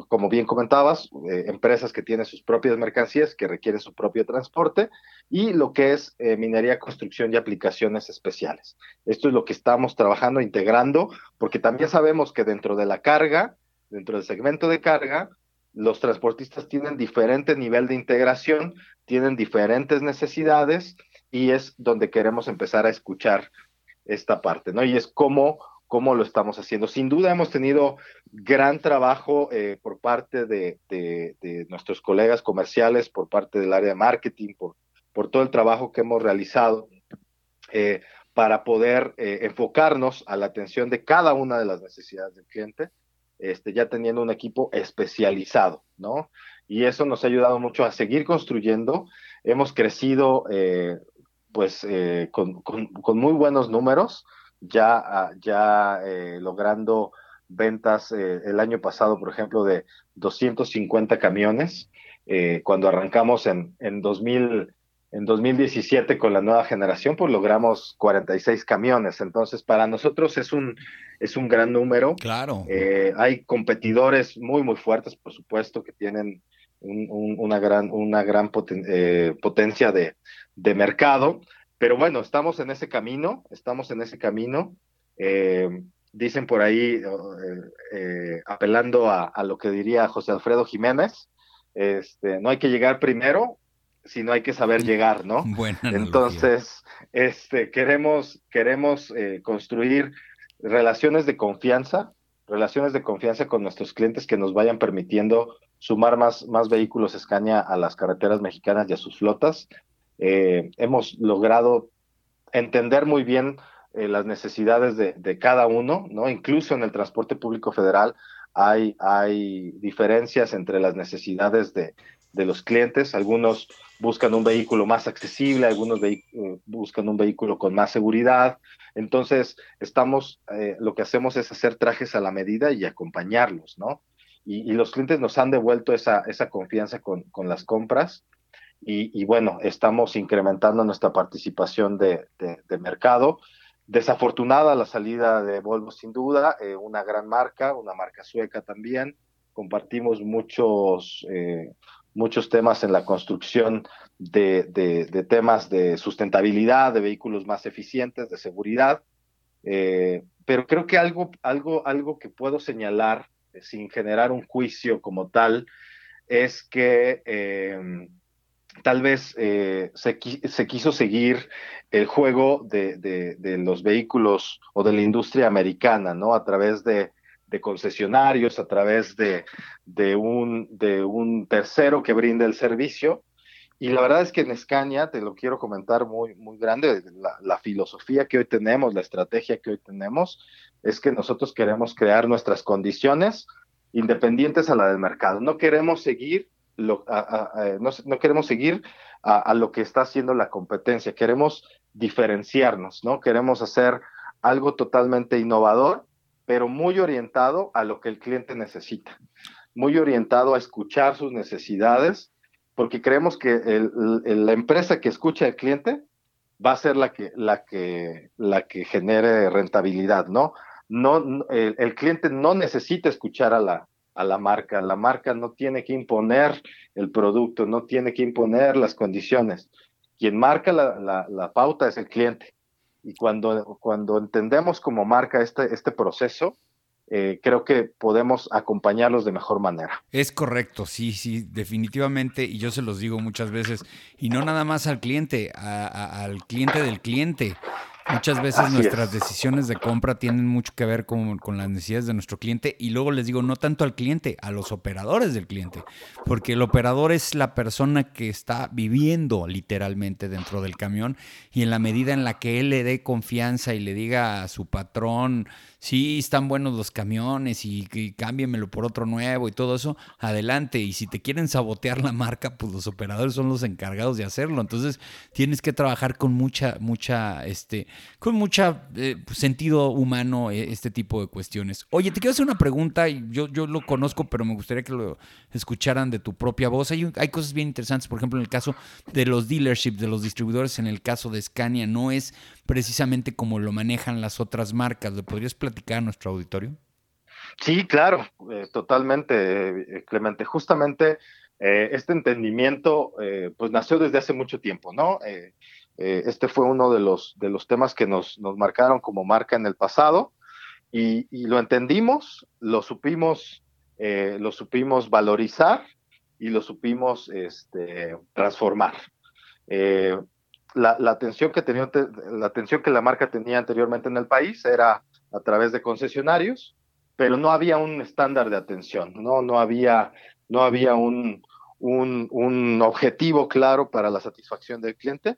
como 0.09 0.29
bien 0.29 0.45
comentabas, 0.45 1.09
eh, 1.31 1.45
empresas 1.47 1.93
que 1.93 2.03
tienen 2.03 2.27
sus 2.27 2.43
propias 2.43 2.77
mercancías, 2.77 3.35
que 3.35 3.49
requieren 3.49 3.81
su 3.81 3.95
propio 3.95 4.27
transporte, 4.27 4.91
y 5.31 5.53
lo 5.53 5.73
que 5.73 5.93
es 5.93 6.15
eh, 6.19 6.37
minería, 6.37 6.79
construcción 6.79 7.33
y 7.33 7.37
aplicaciones 7.37 8.11
especiales. 8.11 8.77
Esto 9.07 9.29
es 9.29 9.35
lo 9.35 9.45
que 9.45 9.53
estamos 9.53 9.97
trabajando, 9.97 10.41
integrando, 10.41 11.11
porque 11.39 11.59
también 11.59 11.89
sabemos 11.89 12.33
que 12.33 12.45
dentro 12.45 12.77
de 12.77 12.87
la 12.87 13.01
carga, 13.01 13.57
dentro 13.91 14.17
del 14.17 14.27
segmento 14.27 14.69
de 14.69 14.81
carga, 14.81 15.31
los 15.73 16.01
transportistas 16.01 16.69
tienen 16.69 16.97
diferente 16.97 17.57
nivel 17.57 17.89
de 17.89 17.95
integración, 17.95 18.75
tienen 19.07 19.37
diferentes 19.37 20.03
necesidades, 20.03 20.97
y 21.31 21.51
es 21.51 21.75
donde 21.79 22.11
queremos 22.11 22.49
empezar 22.49 22.87
a 22.87 22.91
escuchar 22.91 23.51
esta 24.05 24.41
parte, 24.41 24.73
¿no? 24.73 24.83
Y 24.85 24.97
es 24.97 25.07
cómo 25.07 25.59
cómo 25.89 26.15
lo 26.15 26.23
estamos 26.23 26.59
haciendo. 26.59 26.87
Sin 26.87 27.09
duda 27.09 27.33
hemos 27.33 27.51
tenido 27.51 27.97
gran 28.31 28.79
trabajo 28.79 29.49
eh, 29.51 29.79
por 29.83 29.99
parte 29.99 30.45
de, 30.45 30.79
nuestros 31.69 32.01
colegas 32.01 32.43
comerciales, 32.43 33.09
por 33.09 33.29
parte 33.29 33.59
del 33.59 33.73
área 33.73 33.89
de 33.89 33.95
marketing, 33.95 34.55
por, 34.57 34.77
por 35.13 35.31
todo 35.31 35.43
el 35.43 35.51
trabajo 35.51 35.91
que 35.91 36.03
hemos 36.03 36.23
realizado 36.23 36.89
eh, 37.73 38.03
para 38.35 38.63
poder 38.63 39.15
eh, 39.17 39.41
enfocarnos 39.43 40.23
a 40.27 40.37
la 40.37 40.47
atención 40.47 40.91
de 40.91 41.03
cada 41.03 41.33
una 41.33 41.59
de 41.59 41.65
las 41.65 41.81
necesidades 41.81 42.37
del 42.37 42.47
cliente, 42.47 42.91
este, 43.39 43.73
ya 43.73 43.89
teniendo 43.89 44.23
un 44.23 44.31
equipo 44.31 44.69
especializado, 44.73 45.83
¿no? 45.97 46.31
Y 46.69 46.85
eso 46.85 47.07
nos 47.07 47.25
ha 47.25 47.29
ayudado 47.29 47.59
mucho 47.59 47.85
a 47.85 47.93
seguir 47.93 48.25
construyendo. 48.27 49.07
Hemos 49.43 49.73
crecido, 49.73 50.45
pues, 51.51 51.87
con, 52.31 52.61
con 52.61 53.19
muy 53.19 53.33
buenos 53.33 53.71
números 53.71 54.27
ya, 54.61 54.99
ah, 54.99 55.31
ya 55.41 56.01
eh, 56.05 56.39
logrando 56.41 57.13
ventas 57.49 58.13
eh, 58.13 58.41
el 58.45 58.61
año 58.61 58.81
pasado, 58.81 59.19
por 59.19 59.31
ejemplo, 59.31 59.65
de 59.65 59.85
250 60.15 61.19
camiones. 61.19 61.91
Eh, 62.27 62.61
cuando 62.63 62.89
arrancamos 62.89 63.47
en, 63.47 63.75
en, 63.79 64.03
2000, 64.03 64.75
en 65.13 65.25
2017 65.25 66.19
con 66.19 66.35
la 66.35 66.43
nueva 66.43 66.65
generación, 66.65 67.17
pues 67.17 67.33
logramos 67.33 67.95
46 67.99 68.65
camiones. 68.65 69.21
Entonces, 69.21 69.63
para 69.63 69.87
nosotros 69.87 70.37
es 70.37 70.53
un, 70.53 70.77
es 71.21 71.37
un 71.37 71.49
gran 71.49 71.73
número. 71.73 72.17
Claro. 72.17 72.67
hay 73.17 73.45
competidores 73.45 74.37
muy, 74.37 74.63
muy 74.63 74.77
fuertes, 74.77 75.17
por 75.17 75.33
supuesto, 75.33 75.83
que 75.83 75.93
tienen 75.93 76.43
una 76.81 77.59
gran, 77.59 77.91
una 77.91 78.23
gran 78.23 78.51
potencia 78.51 79.91
de, 79.91 80.15
de 80.55 80.75
mercado. 80.75 81.41
Pero 81.79 81.97
bueno, 81.97 82.21
estamos 82.21 82.59
en 82.61 82.71
ese 82.71 82.89
camino, 82.89 83.45
estamos 83.51 83.91
en 83.91 84.03
ese 84.03 84.19
camino. 84.19 84.75
Eh, 85.17 85.83
dicen 86.13 86.47
por 86.47 86.61
ahí, 86.61 86.97
eh, 86.97 87.03
eh, 87.93 88.43
apelando 88.47 89.11
a, 89.11 89.33
lo 89.45 89.59
que 89.59 89.71
diría 89.71 90.09
José 90.09 90.33
Alfredo 90.33 90.65
Jiménez, 90.65 91.29
este, 91.75 92.41
no 92.41 92.51
hay 92.51 92.59
que 92.59 92.71
llegar 92.71 92.99
primero, 92.99 93.59
sino 94.05 94.33
hay 94.33 94.43
que 94.43 94.55
saber 94.55 94.83
llegar, 94.83 95.25
¿no? 95.25 95.45
Bueno, 95.57 95.79
Entonces, 95.85 96.83
este, 97.13 97.71
queremos, 97.71 98.43
queremos 98.51 99.13
construir 99.43 100.13
relaciones 100.61 101.27
de 101.27 101.37
confianza, 101.37 102.13
relaciones 102.49 102.93
de 102.93 103.03
confianza 103.03 103.47
con 103.47 103.63
nuestros 103.63 103.93
clientes 103.93 104.27
que 104.27 104.37
nos 104.37 104.53
vayan 104.53 104.79
permitiendo 104.79 105.57
sumar 105.79 106.17
más, 106.17 106.49
más 106.49 106.69
vehículos 106.69 107.13
Scania 107.13 107.61
a 107.61 107.77
las 107.77 107.95
carreteras 107.95 108.41
mexicanas 108.41 108.89
y 108.89 108.95
a 108.95 108.97
sus 108.97 109.19
flotas, 109.19 109.69
eh, 110.19 110.71
hemos 110.77 111.15
logrado 111.19 111.91
entender 112.53 113.07
muy 113.07 113.23
bien 113.23 113.57
eh, 113.95 114.09
las 114.09 114.27
necesidades 114.27 114.97
de, 114.97 115.39
cada 115.39 115.67
uno, 115.67 116.07
¿no? 116.11 116.29
Incluso 116.29 116.75
en 116.75 116.83
el 116.83 116.93
transporte 116.93 117.37
público 117.37 117.73
federal 117.73 118.15
hay, 118.53 118.97
hay 118.99 119.71
diferencias 119.73 120.53
entre 120.53 120.81
las 120.81 120.95
necesidades 120.95 121.73
de, 121.73 121.95
los 122.35 122.63
clientes. 122.63 123.15
Algunos 123.15 123.69
buscan 123.99 124.33
un 124.33 124.45
vehículo 124.45 124.87
más 124.87 125.09
accesible, 125.09 125.67
algunos 125.67 126.01
eh, 126.05 126.23
buscan 126.67 127.09
un 127.09 127.17
vehículo 127.17 127.59
con 127.59 127.75
más 127.75 127.91
seguridad. 127.91 128.59
Entonces, 128.95 129.57
estamos, 129.81 130.41
lo 130.79 130.95
que 130.95 131.03
hacemos 131.03 131.37
es 131.37 131.51
hacer 131.51 131.75
trajes 131.77 132.15
a 132.15 132.21
la 132.21 132.31
medida 132.31 132.71
y 132.73 132.85
acompañarlos, 132.85 133.77
¿no? 133.79 134.03
Y, 134.45 134.73
los 134.73 134.93
clientes 134.93 135.19
nos 135.21 135.37
han 135.37 135.51
devuelto 135.51 135.93
esa, 135.93 136.23
esa 136.27 136.49
confianza 136.49 137.01
con, 137.01 137.23
con 137.25 137.49
las 137.49 137.65
compras 137.65 138.25
y, 138.81 139.25
bueno, 139.25 139.59
estamos 139.63 140.17
incrementando 140.17 140.85
nuestra 140.85 141.13
participación 141.13 141.99
de, 141.99 142.27
mercado. 142.81 143.39
Desafortunada 143.87 144.75
la 144.75 144.87
salida 144.87 145.43
de 145.43 145.61
Volvo, 145.61 145.91
sin 145.91 146.13
duda, 146.13 146.57
eh, 146.61 146.77
una 146.77 147.03
gran 147.03 147.27
marca, 147.27 147.75
una 147.75 147.95
marca 147.95 148.23
sueca 148.23 148.63
también. 148.63 149.17
Compartimos 149.53 150.21
muchos, 150.21 151.27
eh, 151.31 151.73
muchos 152.15 152.49
temas 152.51 152.85
en 152.85 152.93
la 152.93 153.05
construcción 153.05 153.87
de, 154.19 155.27
temas 155.29 155.69
de 155.71 155.97
sustentabilidad, 155.97 156.93
de 156.93 157.01
vehículos 157.01 157.47
más 157.47 157.67
eficientes, 157.67 158.31
de 158.31 158.37
seguridad. 158.37 159.03
Eh, 159.65 160.23
pero 160.45 160.67
creo 160.67 160.87
que 160.87 160.99
algo, 160.99 161.31
algo, 161.43 161.87
algo 161.87 162.19
que 162.19 162.29
puedo 162.29 162.61
señalar 162.61 163.29
sin 163.61 163.91
generar 163.91 164.31
un 164.31 164.47
juicio 164.47 165.01
como 165.01 165.29
tal 165.29 165.67
es 166.29 166.63
que 166.63 167.23
tal 168.83 169.03
vez 169.03 169.35
eh, 169.39 169.91
se, 169.95 170.19
quiso 170.19 170.93
seguir 170.93 171.49
el 171.91 172.07
juego 172.07 172.67
de, 172.69 173.37
los 173.59 173.83
vehículos 173.83 174.61
o 174.75 174.83
de 174.83 174.93
la 174.93 175.03
industria 175.03 175.47
americana, 175.47 176.15
¿no? 176.15 176.35
A 176.35 176.45
través 176.45 176.85
de, 176.85 177.13
concesionarios, 177.61 178.59
a 178.59 178.67
través 178.67 179.17
de, 179.17 179.45
un, 180.17 181.47
tercero 181.49 182.03
que 182.03 182.13
brinde 182.13 182.45
el 182.45 182.55
servicio. 182.55 183.23
Y 183.81 183.91
la 183.91 184.01
verdad 184.01 184.23
es 184.23 184.33
que 184.33 184.41
en 184.41 184.57
Scania, 184.57 185.11
te 185.11 185.21
lo 185.21 185.35
quiero 185.35 185.59
comentar 185.59 186.05
muy 186.07 186.59
grande, 186.59 187.03
la, 187.41 187.59
filosofía 187.59 188.27
que 188.27 188.39
hoy 188.39 188.45
tenemos, 188.45 188.93
la 188.93 189.01
estrategia 189.01 189.59
que 189.59 189.71
hoy 189.71 189.79
tenemos, 189.79 190.45
es 190.83 191.01
que 191.01 191.13
nosotros 191.13 191.55
queremos 191.55 191.95
crear 191.95 192.29
nuestras 192.29 192.63
condiciones 192.63 193.47
independientes 193.93 194.69
a 194.69 194.77
la 194.77 194.89
del 194.89 194.99
mercado. 194.99 195.41
No 195.41 195.57
queremos 195.57 196.03
seguir 196.03 196.49
no, 196.79 198.19
queremos 198.21 198.47
seguir 198.47 198.83
a, 199.23 199.53
lo 199.55 199.73
que 199.73 199.81
está 199.81 200.03
haciendo 200.03 200.33
la 200.33 200.49
competencia, 200.49 201.15
queremos 201.15 201.69
diferenciarnos, 201.93 203.05
¿no? 203.05 203.21
Queremos 203.21 203.61
hacer 203.63 204.01
algo 204.41 204.75
totalmente 204.75 205.39
innovador, 205.39 206.07
pero 206.47 206.69
muy 206.69 206.99
orientado 207.01 207.71
a 207.75 207.85
lo 207.85 208.01
que 208.01 208.09
el 208.09 208.19
cliente 208.19 208.55
necesita, 208.55 209.19
muy 209.75 209.99
orientado 209.99 210.55
a 210.55 210.59
escuchar 210.59 211.17
sus 211.17 211.33
necesidades, 211.33 212.33
porque 212.75 213.03
creemos 213.03 213.37
que 213.37 213.61
la 214.25 214.53
empresa 214.53 215.01
que 215.01 215.09
escucha 215.09 215.47
al 215.47 215.57
cliente 215.57 216.01
va 216.65 216.73
a 216.73 216.77
ser 216.77 216.97
la 216.97 217.13
que, 217.13 217.33
la 217.35 217.65
que, 217.65 218.31
la 218.37 218.63
que 218.63 218.85
genere 218.85 219.51
rentabilidad, 219.51 220.29
¿no? 220.29 220.55
No, 220.89 221.45
el 221.51 221.95
cliente 221.97 222.31
no 222.31 222.55
necesita 222.55 223.09
escuchar 223.09 223.53
a 223.53 223.61
la, 223.61 223.89
a 224.19 224.25
la 224.25 224.37
marca. 224.37 224.83
La 224.83 224.97
marca 224.97 225.33
no 225.33 225.53
tiene 225.53 225.85
que 225.85 225.93
imponer 225.93 226.61
el 226.97 227.11
producto, 227.11 227.67
no 227.67 227.85
tiene 227.85 228.13
que 228.13 228.23
imponer 228.23 228.77
las 228.77 228.95
condiciones. 228.95 229.71
Quien 230.19 230.37
marca 230.37 230.73
la, 230.73 231.53
pauta 231.55 231.87
es 231.87 231.97
el 231.97 232.09
cliente. 232.09 232.53
Y 233.05 233.15
cuando, 233.15 233.79
cuando 233.81 234.19
entendemos 234.19 234.81
como 234.81 235.05
marca 235.05 235.41
este, 235.41 235.73
este 235.73 235.93
proceso, 235.93 236.57
eh, 237.11 237.39
creo 237.43 237.65
que 237.65 237.85
podemos 237.85 238.49
acompañarlos 238.51 239.25
de 239.25 239.31
mejor 239.31 239.61
manera. 239.61 240.03
Es 240.11 240.33
correcto, 240.33 240.85
sí, 240.85 241.13
sí, 241.13 241.47
definitivamente, 241.49 242.43
y 242.43 242.59
yo 242.59 242.73
se 242.73 242.83
los 242.83 242.99
digo 242.99 243.21
muchas 243.21 243.53
veces, 243.53 243.85
y 244.19 244.31
no 244.31 244.45
nada 244.45 244.65
más 244.65 244.89
al 244.89 244.99
cliente, 244.99 245.53
al 245.55 246.45
cliente 246.45 246.83
del 246.83 247.01
cliente. 247.01 247.57
Muchas 248.11 248.43
veces 248.43 248.71
nuestras 248.73 249.13
decisiones 249.13 249.69
de 249.69 249.77
compra 249.77 250.19
tienen 250.19 250.47
mucho 250.47 250.73
que 250.75 250.87
ver 250.87 251.05
con, 251.05 251.39
las 251.57 251.69
necesidades 251.69 252.07
de 252.07 252.15
nuestro 252.15 252.39
cliente 252.39 252.75
y 252.79 252.91
luego 252.91 253.11
les 253.11 253.27
digo, 253.27 253.43
no 253.43 253.57
tanto 253.57 253.85
al 253.85 253.95
cliente, 253.95 254.37
a 254.41 254.51
los 254.51 254.73
operadores 254.73 255.35
del 255.35 255.47
cliente, 255.47 255.85
porque 256.25 256.55
el 256.55 256.63
operador 256.63 257.13
es 257.13 257.35
la 257.35 257.55
persona 257.55 258.13
que 258.13 258.29
está 258.29 258.71
viviendo 258.73 259.47
literalmente 259.47 260.29
dentro 260.29 260.63
del 260.63 260.77
camión 260.77 261.17
y 261.53 261.63
en 261.63 261.71
la 261.71 261.79
medida 261.79 262.13
en 262.13 262.25
la 262.25 262.39
que 262.39 262.61
él 262.61 262.71
le 262.71 262.83
dé 262.83 263.03
confianza 263.03 263.75
y 263.75 263.81
le 263.81 263.93
diga 263.93 264.43
a 264.43 264.49
su 264.49 264.67
patrón, 264.67 265.47
sí, 265.79 266.19
están 266.19 266.49
buenos 266.49 266.75
los 266.75 266.91
camiones 266.91 267.65
y, 267.65 267.89
y 267.93 268.13
cámbiamelo 268.13 268.71
por 268.71 268.85
otro 268.85 269.07
nuevo 269.07 269.49
y 269.49 269.53
todo 269.53 269.77
eso, 269.77 269.97
adelante. 270.19 270.79
Y 270.79 270.93
si 270.93 271.07
te 271.07 271.23
quieren 271.23 271.49
sabotear 271.49 272.03
la 272.03 272.13
marca, 272.13 272.57
pues 272.57 272.73
los 272.73 272.87
operadores 272.87 273.35
son 273.35 273.49
los 273.49 273.63
encargados 273.63 274.17
de 274.17 274.25
hacerlo. 274.25 274.61
Entonces 274.61 275.01
tienes 275.33 275.63
que 275.63 275.73
trabajar 275.73 276.17
con 276.17 276.33
mucha, 276.33 276.77
mucha, 276.81 277.47
este, 277.47 277.87
con 278.19 278.35
mucho 278.35 278.81
eh, 278.97 279.17
sentido 279.33 279.91
humano 279.91 280.51
eh, 280.51 280.71
este 280.71 280.91
tipo 280.91 281.21
de 281.21 281.27
cuestiones. 281.27 281.87
Oye, 281.91 282.11
te 282.11 282.21
quiero 282.21 282.33
hacer 282.33 282.45
una 282.45 282.59
pregunta, 282.59 283.09
y 283.09 283.25
yo, 283.31 283.49
yo 283.49 283.67
lo 283.67 283.85
conozco, 283.85 284.25
pero 284.25 284.45
me 284.45 284.55
gustaría 284.55 284.83
que 284.83 284.93
lo 284.93 285.19
escucharan 285.53 286.11
de 286.11 286.19
tu 286.19 286.35
propia 286.35 286.69
voz. 286.69 286.91
Hay, 286.91 287.11
hay 287.17 287.29
cosas 287.29 287.53
bien 287.53 287.69
interesantes, 287.69 288.09
por 288.09 288.19
ejemplo, 288.19 288.39
en 288.39 288.43
el 288.43 288.49
caso 288.49 288.75
de 289.13 289.27
los 289.27 289.49
dealerships, 289.49 289.99
de 289.99 290.09
los 290.09 290.23
distribuidores, 290.23 290.79
en 290.79 290.87
el 290.87 291.03
caso 291.03 291.31
de 291.31 291.43
Scania, 291.43 291.87
no 291.87 292.11
es 292.11 292.35
precisamente 292.67 293.35
como 293.35 293.59
lo 293.59 293.73
manejan 293.73 294.21
las 294.21 294.41
otras 294.41 294.73
marcas. 294.73 295.13
¿Le 295.13 295.23
podrías 295.23 295.55
platicar 295.55 295.99
a 295.99 296.01
nuestro 296.03 296.31
auditorio? 296.31 296.77
Sí, 297.61 297.87
claro, 297.87 298.27
totalmente, 298.73 300.05
Clemente. 300.07 300.45
Justamente 300.45 301.19
eh, 301.61 301.91
este 301.93 302.13
entendimiento 302.13 303.15
eh, 303.21 303.51
pues 303.57 303.73
nació 303.73 303.99
desde 303.99 304.19
hace 304.19 304.33
mucho 304.33 304.61
tiempo, 304.61 304.93
¿no? 304.93 305.19
Eh, 305.99 306.23
este 306.27 306.49
fue 306.49 306.65
uno 306.65 306.91
de 306.91 307.01
los, 307.01 307.35
de 307.39 307.51
los 307.51 307.67
temas 307.67 307.95
que 307.95 308.07
nos, 308.07 308.39
nos 308.39 308.57
marcaron 308.57 309.01
como 309.01 309.25
marca 309.25 309.57
en 309.57 309.67
el 309.67 309.75
pasado 309.75 310.33
y, 310.91 311.27
lo 311.47 311.59
entendimos, 311.59 312.47
lo 312.61 312.81
supimos, 312.81 313.63
lo 313.99 314.53
supimos 314.53 315.11
valorizar 315.11 315.85
y 316.39 316.49
lo 316.49 316.63
supimos 316.63 317.29
este, 317.29 318.17
transformar. 318.33 318.95
La, 319.67 320.97
la, 320.99 321.11
atención 321.11 321.53
que 321.53 321.61
tenía, 321.61 321.91
la 322.31 322.47
atención 322.47 322.83
que 322.83 322.91
la 322.91 323.03
marca 323.03 323.31
tenía 323.31 323.59
anteriormente 323.59 324.09
en 324.09 324.17
el 324.17 324.27
país 324.27 324.65
era 324.65 325.03
a 325.31 325.41
través 325.41 325.73
de 325.73 325.83
concesionarios, 325.83 326.75
pero 327.17 327.37
no 327.37 327.51
había 327.51 327.77
un 327.77 328.01
estándar 328.01 328.49
de 328.49 328.57
atención, 328.57 329.13
no, 329.15 329.43
no 329.43 329.61
había 329.61 330.13
no 330.49 330.63
había 330.63 330.95
un, 330.95 331.43
un, 331.79 332.81
objetivo 332.83 333.49
claro 333.49 333.91
para 333.91 334.11
la 334.11 334.21
satisfacción 334.21 334.81
del 334.81 334.97
cliente 334.97 335.37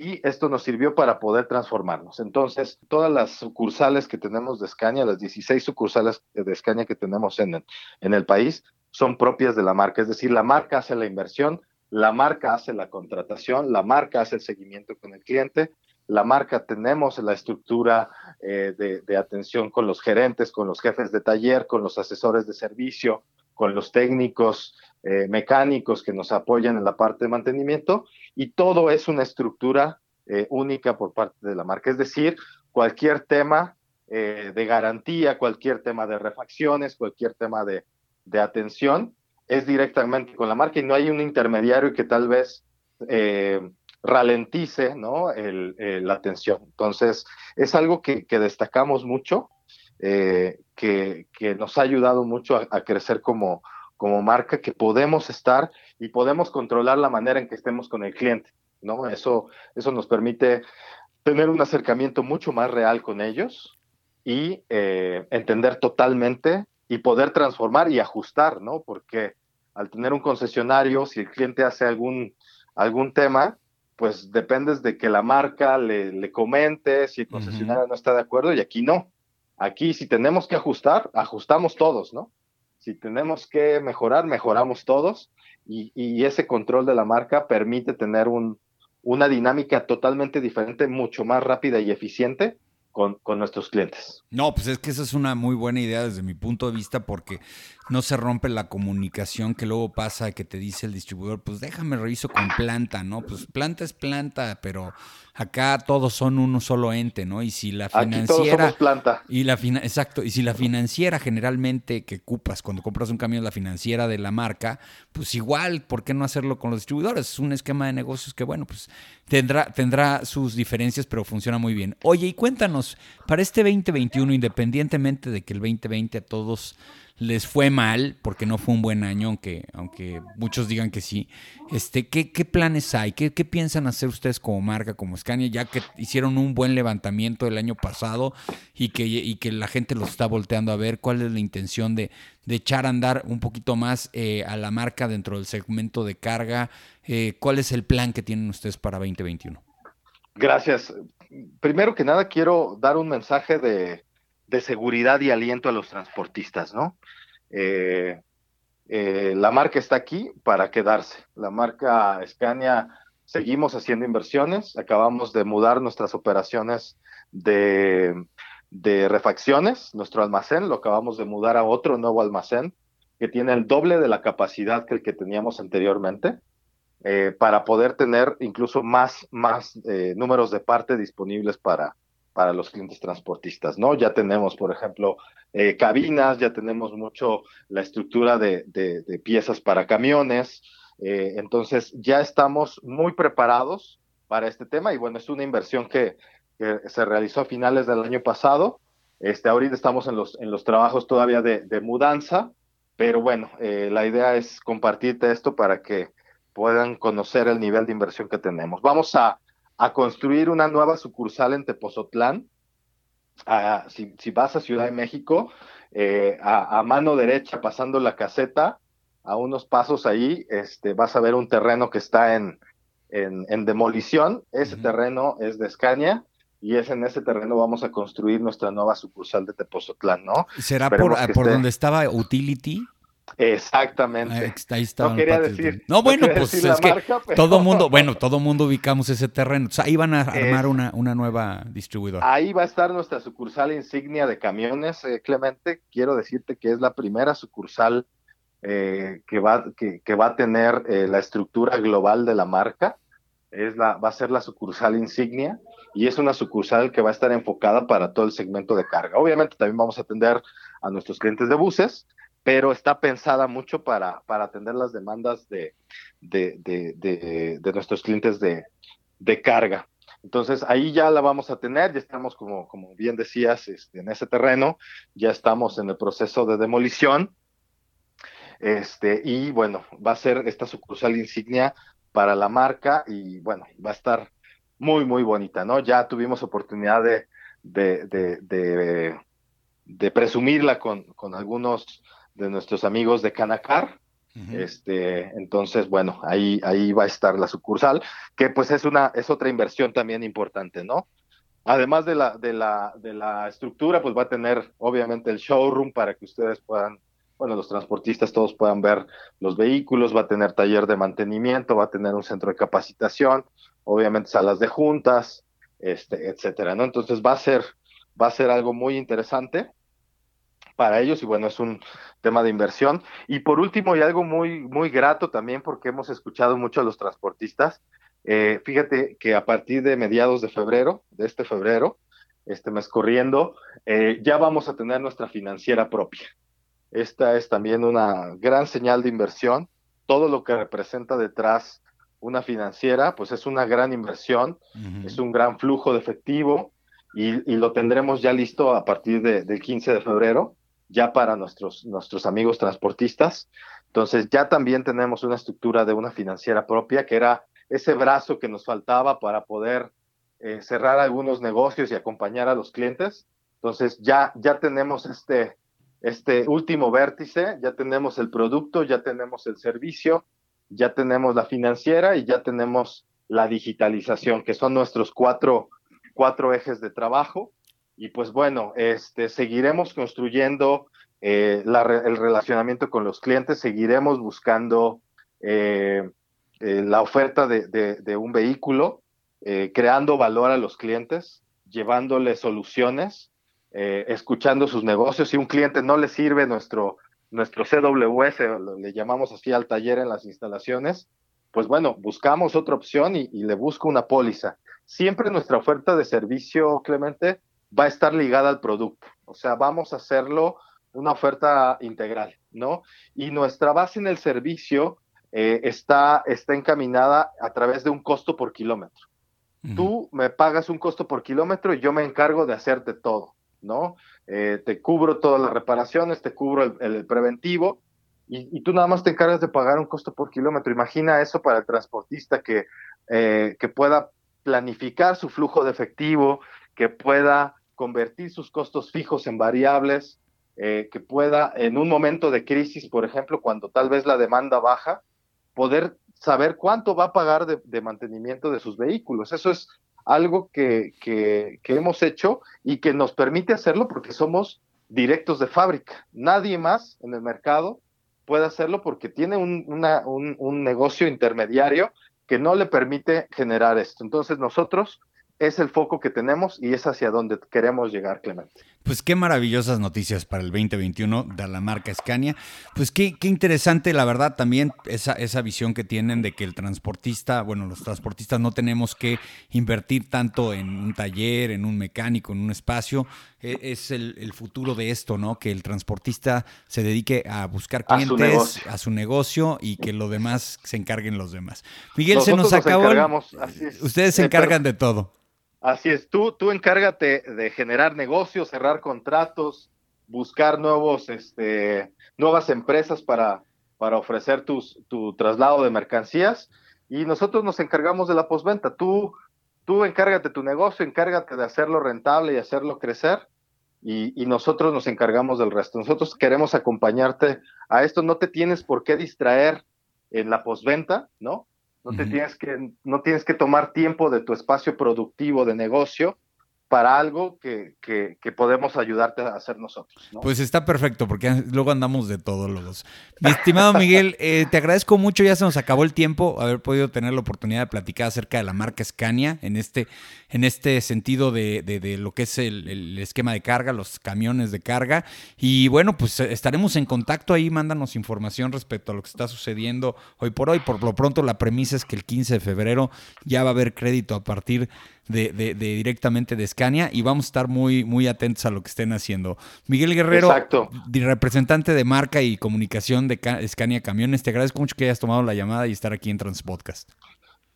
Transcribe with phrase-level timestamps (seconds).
[0.00, 2.20] y esto nos sirvió para poder transformarnos.
[2.20, 7.38] Entonces, todas las sucursales que tenemos de Scania, las 16 sucursales de Scania que tenemos
[7.40, 7.64] en,
[8.00, 12.12] el país, son propias de la marca, es decir, la marca hace la inversión, la
[12.12, 15.72] marca hace la contratación, la marca hace el seguimiento con el cliente,
[16.06, 18.74] la marca tenemos la estructura eh,
[19.06, 23.22] de, atención con los gerentes, con los jefes de taller, con los asesores de servicio,
[23.58, 28.04] con los técnicos eh, mecánicos que nos apoyan en la parte de mantenimiento
[28.36, 31.90] y todo es una estructura eh, única por parte de la marca.
[31.90, 32.36] Es decir,
[32.70, 33.74] cualquier tema
[34.06, 37.82] eh, de garantía, cualquier tema de refacciones, cualquier tema de,
[38.26, 39.16] de, atención
[39.48, 42.64] es directamente con la marca y no hay un intermediario que tal vez
[44.04, 45.32] ralentice ¿no?
[45.34, 46.60] la atención.
[46.62, 47.24] Entonces,
[47.56, 49.50] es algo que destacamos mucho
[50.00, 53.62] eh, que, que, nos ha ayudado mucho a, crecer como,
[53.96, 58.14] como marca, que podemos estar y podemos controlar la manera en que estemos con el
[58.14, 59.08] cliente, ¿no?
[59.08, 60.62] Eso, eso nos permite
[61.24, 63.78] tener un acercamiento mucho más real con ellos
[64.24, 68.82] y eh, entender totalmente y poder transformar y ajustar, ¿no?
[68.86, 69.34] Porque
[69.74, 72.34] al tener un concesionario, si el cliente hace algún,
[72.74, 73.58] algún tema,
[73.96, 78.20] pues dependes de que la marca le, le comente si el concesionario no está de
[78.20, 79.10] acuerdo y aquí no.
[79.58, 82.30] Aquí si tenemos que ajustar, ajustamos todos, ¿no?
[82.78, 85.30] Si tenemos que mejorar, mejoramos todos
[85.66, 88.58] y, ese control de la marca permite tener un,
[89.02, 92.56] una dinámica totalmente diferente, mucho más rápida y eficiente
[92.92, 94.24] con, nuestros clientes.
[94.30, 97.06] No, pues es que esa es una muy buena idea desde mi punto de vista
[97.06, 97.38] porque
[97.88, 101.96] no se rompe la comunicación que luego pasa que te dice el distribuidor, pues déjame
[101.96, 103.22] reviso con planta, ¿no?
[103.22, 104.92] Pues planta es planta, pero
[105.34, 107.42] acá todos son un solo ente, ¿no?
[107.42, 109.22] Y si la financiera planta.
[109.28, 113.52] y la exacto, y si la financiera generalmente que ocupas cuando compras un camión la
[113.52, 114.80] financiera de la marca,
[115.12, 117.30] pues igual, ¿por qué no hacerlo con los distribuidores?
[117.30, 118.90] Es un esquema de negocios que bueno, pues
[119.28, 121.96] tendrá tendrá sus diferencias, pero funciona muy bien.
[122.02, 126.76] Oye, y cuéntanos, para este 2021 independientemente de que el 2020 a todos
[127.18, 131.28] les fue mal, porque no fue un buen año, aunque, aunque muchos digan que sí.
[131.72, 133.12] Este, ¿qué, qué planes hay?
[133.12, 137.46] ¿Qué, ¿Qué, piensan hacer ustedes como marca, como Scania, ya que hicieron un buen levantamiento
[137.46, 138.34] el año pasado
[138.72, 141.00] y que, y que la gente los está volteando a ver?
[141.00, 142.12] ¿Cuál es la intención de,
[142.46, 146.14] de echar a andar un poquito más eh, a la marca dentro del segmento de
[146.14, 146.70] carga?
[147.04, 149.60] Eh, ¿Cuál es el plan que tienen ustedes para 2021?
[150.36, 150.94] Gracias.
[151.58, 154.04] Primero que nada, quiero dar un mensaje de,
[154.48, 156.96] de seguridad y aliento a los transportistas, ¿no?
[157.50, 158.20] Eh,
[158.88, 161.22] eh, la marca está aquí para quedarse.
[161.34, 162.88] La marca Scania,
[163.26, 166.98] seguimos haciendo inversiones, acabamos de mudar nuestras operaciones
[167.30, 168.24] de,
[169.08, 172.74] refacciones, nuestro almacén, lo acabamos de mudar a otro nuevo almacén
[173.18, 176.38] que tiene el doble de la capacidad que el que teníamos anteriormente.
[177.04, 179.78] Eh, para poder tener incluso más, más
[180.16, 181.94] números de parte disponibles para,
[182.38, 183.94] para los clientes transportistas, ¿no?
[183.94, 185.16] Ya tenemos, por ejemplo,
[185.52, 190.62] eh, cabinas, ya tenemos mucho la estructura de, de, piezas para camiones,
[191.00, 193.98] eh, entonces ya estamos muy preparados
[194.28, 196.16] para este tema y bueno, es una inversión que,
[196.86, 198.78] se realizó a finales del año pasado,
[199.18, 202.52] este, ahorita estamos en los, en los trabajos todavía de, de mudanza,
[202.94, 206.10] pero bueno, eh, la idea es compartirte esto para que
[206.52, 208.80] puedan conocer el nivel de inversión que tenemos.
[208.80, 209.40] Vamos a
[209.78, 212.48] a construir una nueva sucursal en Tepozotlán.
[213.88, 215.50] si, vas a Ciudad de México,
[215.92, 218.78] eh, a, mano derecha, pasando la caseta,
[219.22, 222.58] a unos pasos ahí, este, vas a ver un terreno que está en,
[223.10, 224.42] en, demolición.
[224.52, 226.24] Ese terreno es de Escaña
[226.60, 230.48] y es en ese terreno vamos a construir nuestra nueva sucursal de Tepozotlán, ¿no?
[230.58, 232.84] ¿Será por, por donde estaba Utility?
[233.36, 234.54] Exactamente.
[234.70, 235.84] Ahí no quería decir.
[235.88, 239.68] No, bueno, pues es que todo mundo, bueno, todo mundo ubicamos ese terreno.
[239.68, 242.32] O sea, ahí van a armar una, una, nueva distribuidora.
[242.32, 245.82] Ahí va a estar nuestra sucursal insignia de camiones, eh, Clemente.
[245.90, 248.06] Quiero decirte que es la primera sucursal
[248.62, 252.96] eh, que, va, que, que, va a tener eh, la estructura global de la marca.
[253.50, 255.58] Es la, va a ser la sucursal insignia
[255.94, 259.18] y es una sucursal que va a estar enfocada para todo el segmento de carga.
[259.18, 260.42] Obviamente también vamos a atender
[260.82, 262.06] a nuestros clientes de buses,
[262.48, 265.74] pero está pensada mucho para, para atender las demandas de,
[266.22, 269.86] de, nuestros clientes de, carga.
[270.22, 274.10] Entonces ahí ya la vamos a tener, ya estamos como, como bien decías este, en
[274.10, 274.78] ese terreno,
[275.14, 277.34] ya estamos en el proceso de demolición.
[278.60, 281.74] Este, y bueno, va a ser esta sucursal insignia
[282.12, 284.32] para la marca y bueno, va a estar
[284.78, 285.80] muy, muy bonita, ¿no?
[285.80, 287.26] Ya tuvimos oportunidad de,
[287.62, 289.18] de,
[289.84, 292.02] de, presumirla con, con algunos
[292.38, 293.98] de nuestros amigos de Canacar.
[294.52, 298.00] Este, entonces, bueno, ahí, ahí va a estar la sucursal,
[298.36, 301.08] que pues es una, es otra inversión también importante, ¿no?
[301.64, 305.92] Además de la, de la, de la estructura, pues va a tener obviamente el showroom
[305.92, 307.00] para que ustedes puedan,
[307.36, 309.06] bueno, los transportistas todos puedan ver
[309.40, 313.44] los vehículos, va a tener taller de mantenimiento, va a tener un centro de capacitación,
[313.82, 315.44] obviamente salas de juntas,
[315.80, 316.84] este, etcétera, ¿no?
[316.84, 317.64] Entonces va a ser,
[318.20, 319.68] va a ser algo muy interesante
[320.78, 321.80] para ellos y bueno, es un
[322.20, 323.02] tema de inversión.
[323.26, 326.96] Y por último, y algo muy, muy grato también porque hemos escuchado mucho a los
[326.96, 327.82] transportistas,
[328.22, 331.98] eh, fíjate que a partir de mediados de febrero, de este febrero,
[332.46, 336.28] este mes corriendo, eh, ya vamos a tener nuestra financiera propia.
[336.92, 339.68] Esta es también una gran señal de inversión.
[340.06, 341.82] Todo lo que representa detrás
[342.20, 344.58] una financiera, pues es una gran inversión,
[345.04, 346.72] es un gran flujo de efectivo
[347.14, 350.54] y, lo tendremos ya listo a partir del 15 de febrero
[350.88, 353.48] ya para nuestros, nuestros amigos transportistas.
[353.86, 358.48] Entonces ya también tenemos una estructura de una financiera propia, que era ese brazo que
[358.48, 359.92] nos faltaba para poder
[360.40, 363.26] eh, cerrar algunos negocios y acompañar a los clientes.
[363.56, 365.56] Entonces ya, ya tenemos este,
[366.00, 370.24] este último vértice, ya tenemos el producto, ya tenemos el servicio,
[370.68, 375.70] ya tenemos la financiera y ya tenemos la digitalización, que son nuestros cuatro,
[376.14, 377.52] cuatro ejes de trabajo.
[377.98, 380.86] Y pues bueno, este, seguiremos construyendo
[381.20, 385.00] eh, el relacionamiento con los clientes, seguiremos buscando
[385.40, 386.08] eh,
[386.60, 389.02] eh, la oferta de, un vehículo,
[389.74, 393.30] creando valor a los clientes, llevándole soluciones,
[393.72, 395.30] escuchando sus negocios.
[395.30, 396.98] Si un cliente no le sirve nuestro,
[397.30, 398.40] nuestro CWS,
[398.78, 401.08] le llamamos así al taller en las instalaciones,
[401.52, 404.56] pues bueno, buscamos otra opción y, y le busco una póliza.
[404.86, 407.40] Siempre nuestra oferta de servicio, Clemente,
[407.76, 409.06] va a estar ligada al producto.
[409.24, 410.56] O sea, vamos a hacerlo
[410.92, 412.82] una oferta integral, ¿no?
[413.14, 414.98] Y nuestra base en el servicio
[415.32, 419.06] eh, está, está encaminada a través de un costo por kilómetro.
[419.74, 423.96] Tú me pagas un costo por kilómetro y yo me encargo de hacerte todo, ¿no?
[424.26, 427.82] Eh, te cubro todas las reparaciones, te cubro el, preventivo
[428.28, 430.72] y, tú nada más te encargas de pagar un costo por kilómetro.
[430.72, 432.66] Imagina eso para el transportista que,
[433.10, 434.10] eh, que pueda
[434.42, 436.40] planificar su flujo de efectivo,
[436.74, 440.18] que pueda convertir sus costos fijos en variables,
[440.56, 444.58] eh, que pueda en un momento de crisis, por ejemplo, cuando tal vez la demanda
[444.58, 445.02] baja,
[445.54, 449.32] poder saber cuánto va a pagar de, mantenimiento de sus vehículos.
[449.32, 449.68] Eso es
[450.04, 456.08] algo que, que, hemos hecho y que nos permite hacerlo porque somos directos de fábrica.
[456.12, 457.78] Nadie más en el mercado
[458.24, 461.92] puede hacerlo porque tiene un, un, un negocio intermediario
[462.26, 464.02] que no le permite generar esto.
[464.02, 465.00] Entonces nosotros
[465.38, 468.60] es el foco que tenemos y es hacia donde queremos llegar, Clemente.
[468.82, 472.34] Pues qué maravillosas noticias para el 2021 de la marca Scania.
[472.74, 476.54] Pues qué, qué interesante, la verdad, también esa, esa visión que tienen de que el
[476.54, 479.18] transportista, bueno, los transportistas no tenemos que
[479.50, 483.06] invertir tanto en un taller, en un mecánico, en un espacio.
[483.40, 485.38] E, es el, futuro de esto, ¿no?
[485.38, 490.58] Que el transportista se dedique a buscar clientes, a su negocio, y que lo demás
[490.64, 491.62] se encarguen los demás.
[491.96, 492.88] Miguel, se nos acabó.
[493.82, 495.12] Ustedes se encargan de todo.
[495.60, 499.70] Así es, tú, tú encárgate de generar negocios, cerrar contratos,
[500.06, 503.42] buscar nuevos, este, nuevas empresas para,
[503.76, 506.48] para ofrecer tus, tu traslado de mercancías
[506.88, 508.76] y nosotros nos encargamos de la postventa.
[508.76, 509.14] Tú,
[509.64, 513.28] tú encárgate tu negocio, encárgate de hacerlo rentable y hacerlo crecer
[513.82, 515.78] y, y, nosotros nos encargamos del resto.
[515.78, 519.64] Nosotros queremos acompañarte a esto, no te tienes por qué distraer
[520.10, 521.46] en la postventa, ¿no?
[521.84, 526.18] No, te tienes que, no tienes que tomar tiempo de tu espacio productivo de negocio
[526.68, 530.10] para algo que, que, podemos ayudarte a hacer nosotros.
[530.20, 532.84] Pues está perfecto, porque luego andamos de todos los.
[533.20, 536.90] Mi estimado Miguel, eh, te agradezco mucho, ya se nos acabó el tiempo, haber podido
[536.90, 539.88] tener la oportunidad de platicar acerca de la marca Scania en este,
[540.28, 544.50] en este sentido de, de, lo que es el, el, esquema de carga, los camiones
[544.50, 545.06] de carga.
[545.38, 549.96] Y bueno, pues estaremos en contacto ahí, mándanos información respecto a lo que está sucediendo
[550.18, 550.58] hoy por hoy.
[550.58, 552.90] Por lo pronto, la premisa es que el 15 de febrero
[553.24, 554.68] ya va a haber crédito a partir de,
[555.08, 558.92] de, directamente de Scania y vamos a estar muy, muy atentos a lo que estén
[558.92, 559.36] haciendo.
[559.66, 560.34] Miguel Guerrero,
[560.92, 563.18] representante de marca y comunicación de
[563.48, 566.90] Scania Camiones, te agradezco mucho que hayas tomado la llamada y estar aquí en Transpodcast.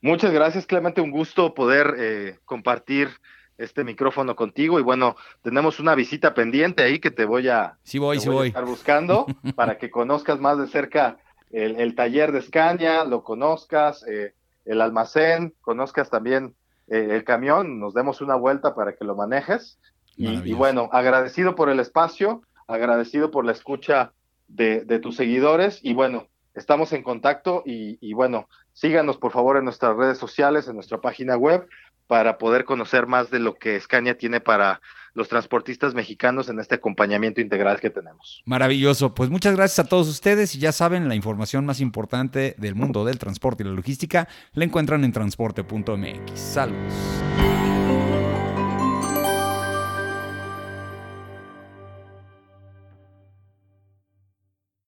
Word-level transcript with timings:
Muchas 0.01 0.33
gracias, 0.33 0.67
Clemente. 0.67 1.01
Un 1.01 1.13
gusto 1.13 1.55
poder 1.55 1.95
eh, 1.99 2.39
compartir 2.45 3.09
este 3.57 3.85
micrófono 3.85 4.35
contigo. 4.35 4.81
Y 4.81 4.83
bueno, 4.83 5.17
tenemos 5.43 5.79
una 5.79 5.95
visita 5.95 6.35
pendiente 6.35 6.83
ahí 6.83 6.99
que 6.99 7.11
te 7.11 7.25
voy 7.25 7.49
a, 7.49 7.79
sí 7.85 7.99
voy, 7.99 8.19
sí 8.19 8.29
voy. 8.29 8.49
estar 8.49 8.65
buscando 8.65 9.27
para 9.55 9.79
que 9.79 9.91
conozcas 9.91 10.41
más 10.41 10.59
de 10.59 10.67
cerca 10.67 11.19
el, 11.53 11.95
taller 11.95 12.33
de 12.33 12.41
Scania, 12.43 13.05
lo 13.05 13.23
conozcas, 13.23 14.05
eh, 14.09 14.35
el 14.65 14.81
almacén, 14.81 15.55
conozcas 15.61 16.09
también 16.09 16.55
eh, 16.89 17.09
el 17.11 17.25
camión, 17.25 17.79
nos 17.79 17.95
demos 17.95 18.21
una 18.21 18.35
vuelta 18.35 18.75
para 18.75 18.95
que 18.95 19.05
lo 19.05 19.15
manejes. 19.15 19.79
Y, 20.15 20.53
bueno, 20.53 20.91
agradecido 20.93 21.55
por 21.55 21.71
el 21.71 21.81
espacio, 21.81 22.43
agradecido 22.69 23.31
por 23.31 23.47
la 23.47 23.53
escucha 23.53 24.13
de, 24.47 24.99
tus 25.01 25.17
seguidores 25.17 25.81
y 25.83 25.95
bueno, 25.95 26.29
estamos 26.55 26.93
en 26.93 27.03
contacto 27.03 27.63
y, 27.65 27.97
y, 28.01 28.13
bueno, 28.13 28.47
síganos 28.75 29.17
por 29.17 29.33
favor 29.33 29.57
en 29.57 29.65
nuestras 29.65 29.97
redes 29.97 30.19
sociales, 30.19 30.69
en 30.69 30.75
nuestra 30.75 31.01
página 31.01 31.37
web 31.37 31.67
para 32.07 32.37
poder 32.37 32.67
conocer 32.67 33.07
más 33.07 33.31
de 33.31 33.39
lo 33.39 33.55
que 33.55 33.81
Scania 33.81 34.19
tiene 34.19 34.41
para 34.41 34.83
los 35.15 35.29
transportistas 35.29 35.95
mexicanos 35.95 36.49
en 36.49 36.59
este 36.59 36.77
acompañamiento 36.77 37.41
integral 37.41 37.81
que 37.81 37.91
tenemos. 37.91 38.43
Maravilloso. 38.45 39.15
Pues 39.15 39.31
muchas 39.31 39.57
gracias 39.57 39.87
a 39.87 39.89
todos 39.89 40.09
ustedes 40.09 40.55
y 40.55 40.59
ya 40.59 40.73
saben, 40.73 41.09
la 41.09 41.15
información 41.15 41.67
más 41.67 41.81
importante 41.81 42.55
del 42.59 42.75
mundo 42.75 43.05
del 43.05 43.19
transporte 43.19 43.63
y 43.63 43.67
la 43.67 43.73
logística 43.73 44.29
la 44.53 44.65
encuentran 44.65 45.05
en 45.05 45.13
transporte.mx. 45.13 46.39
Saludos. 46.39 47.72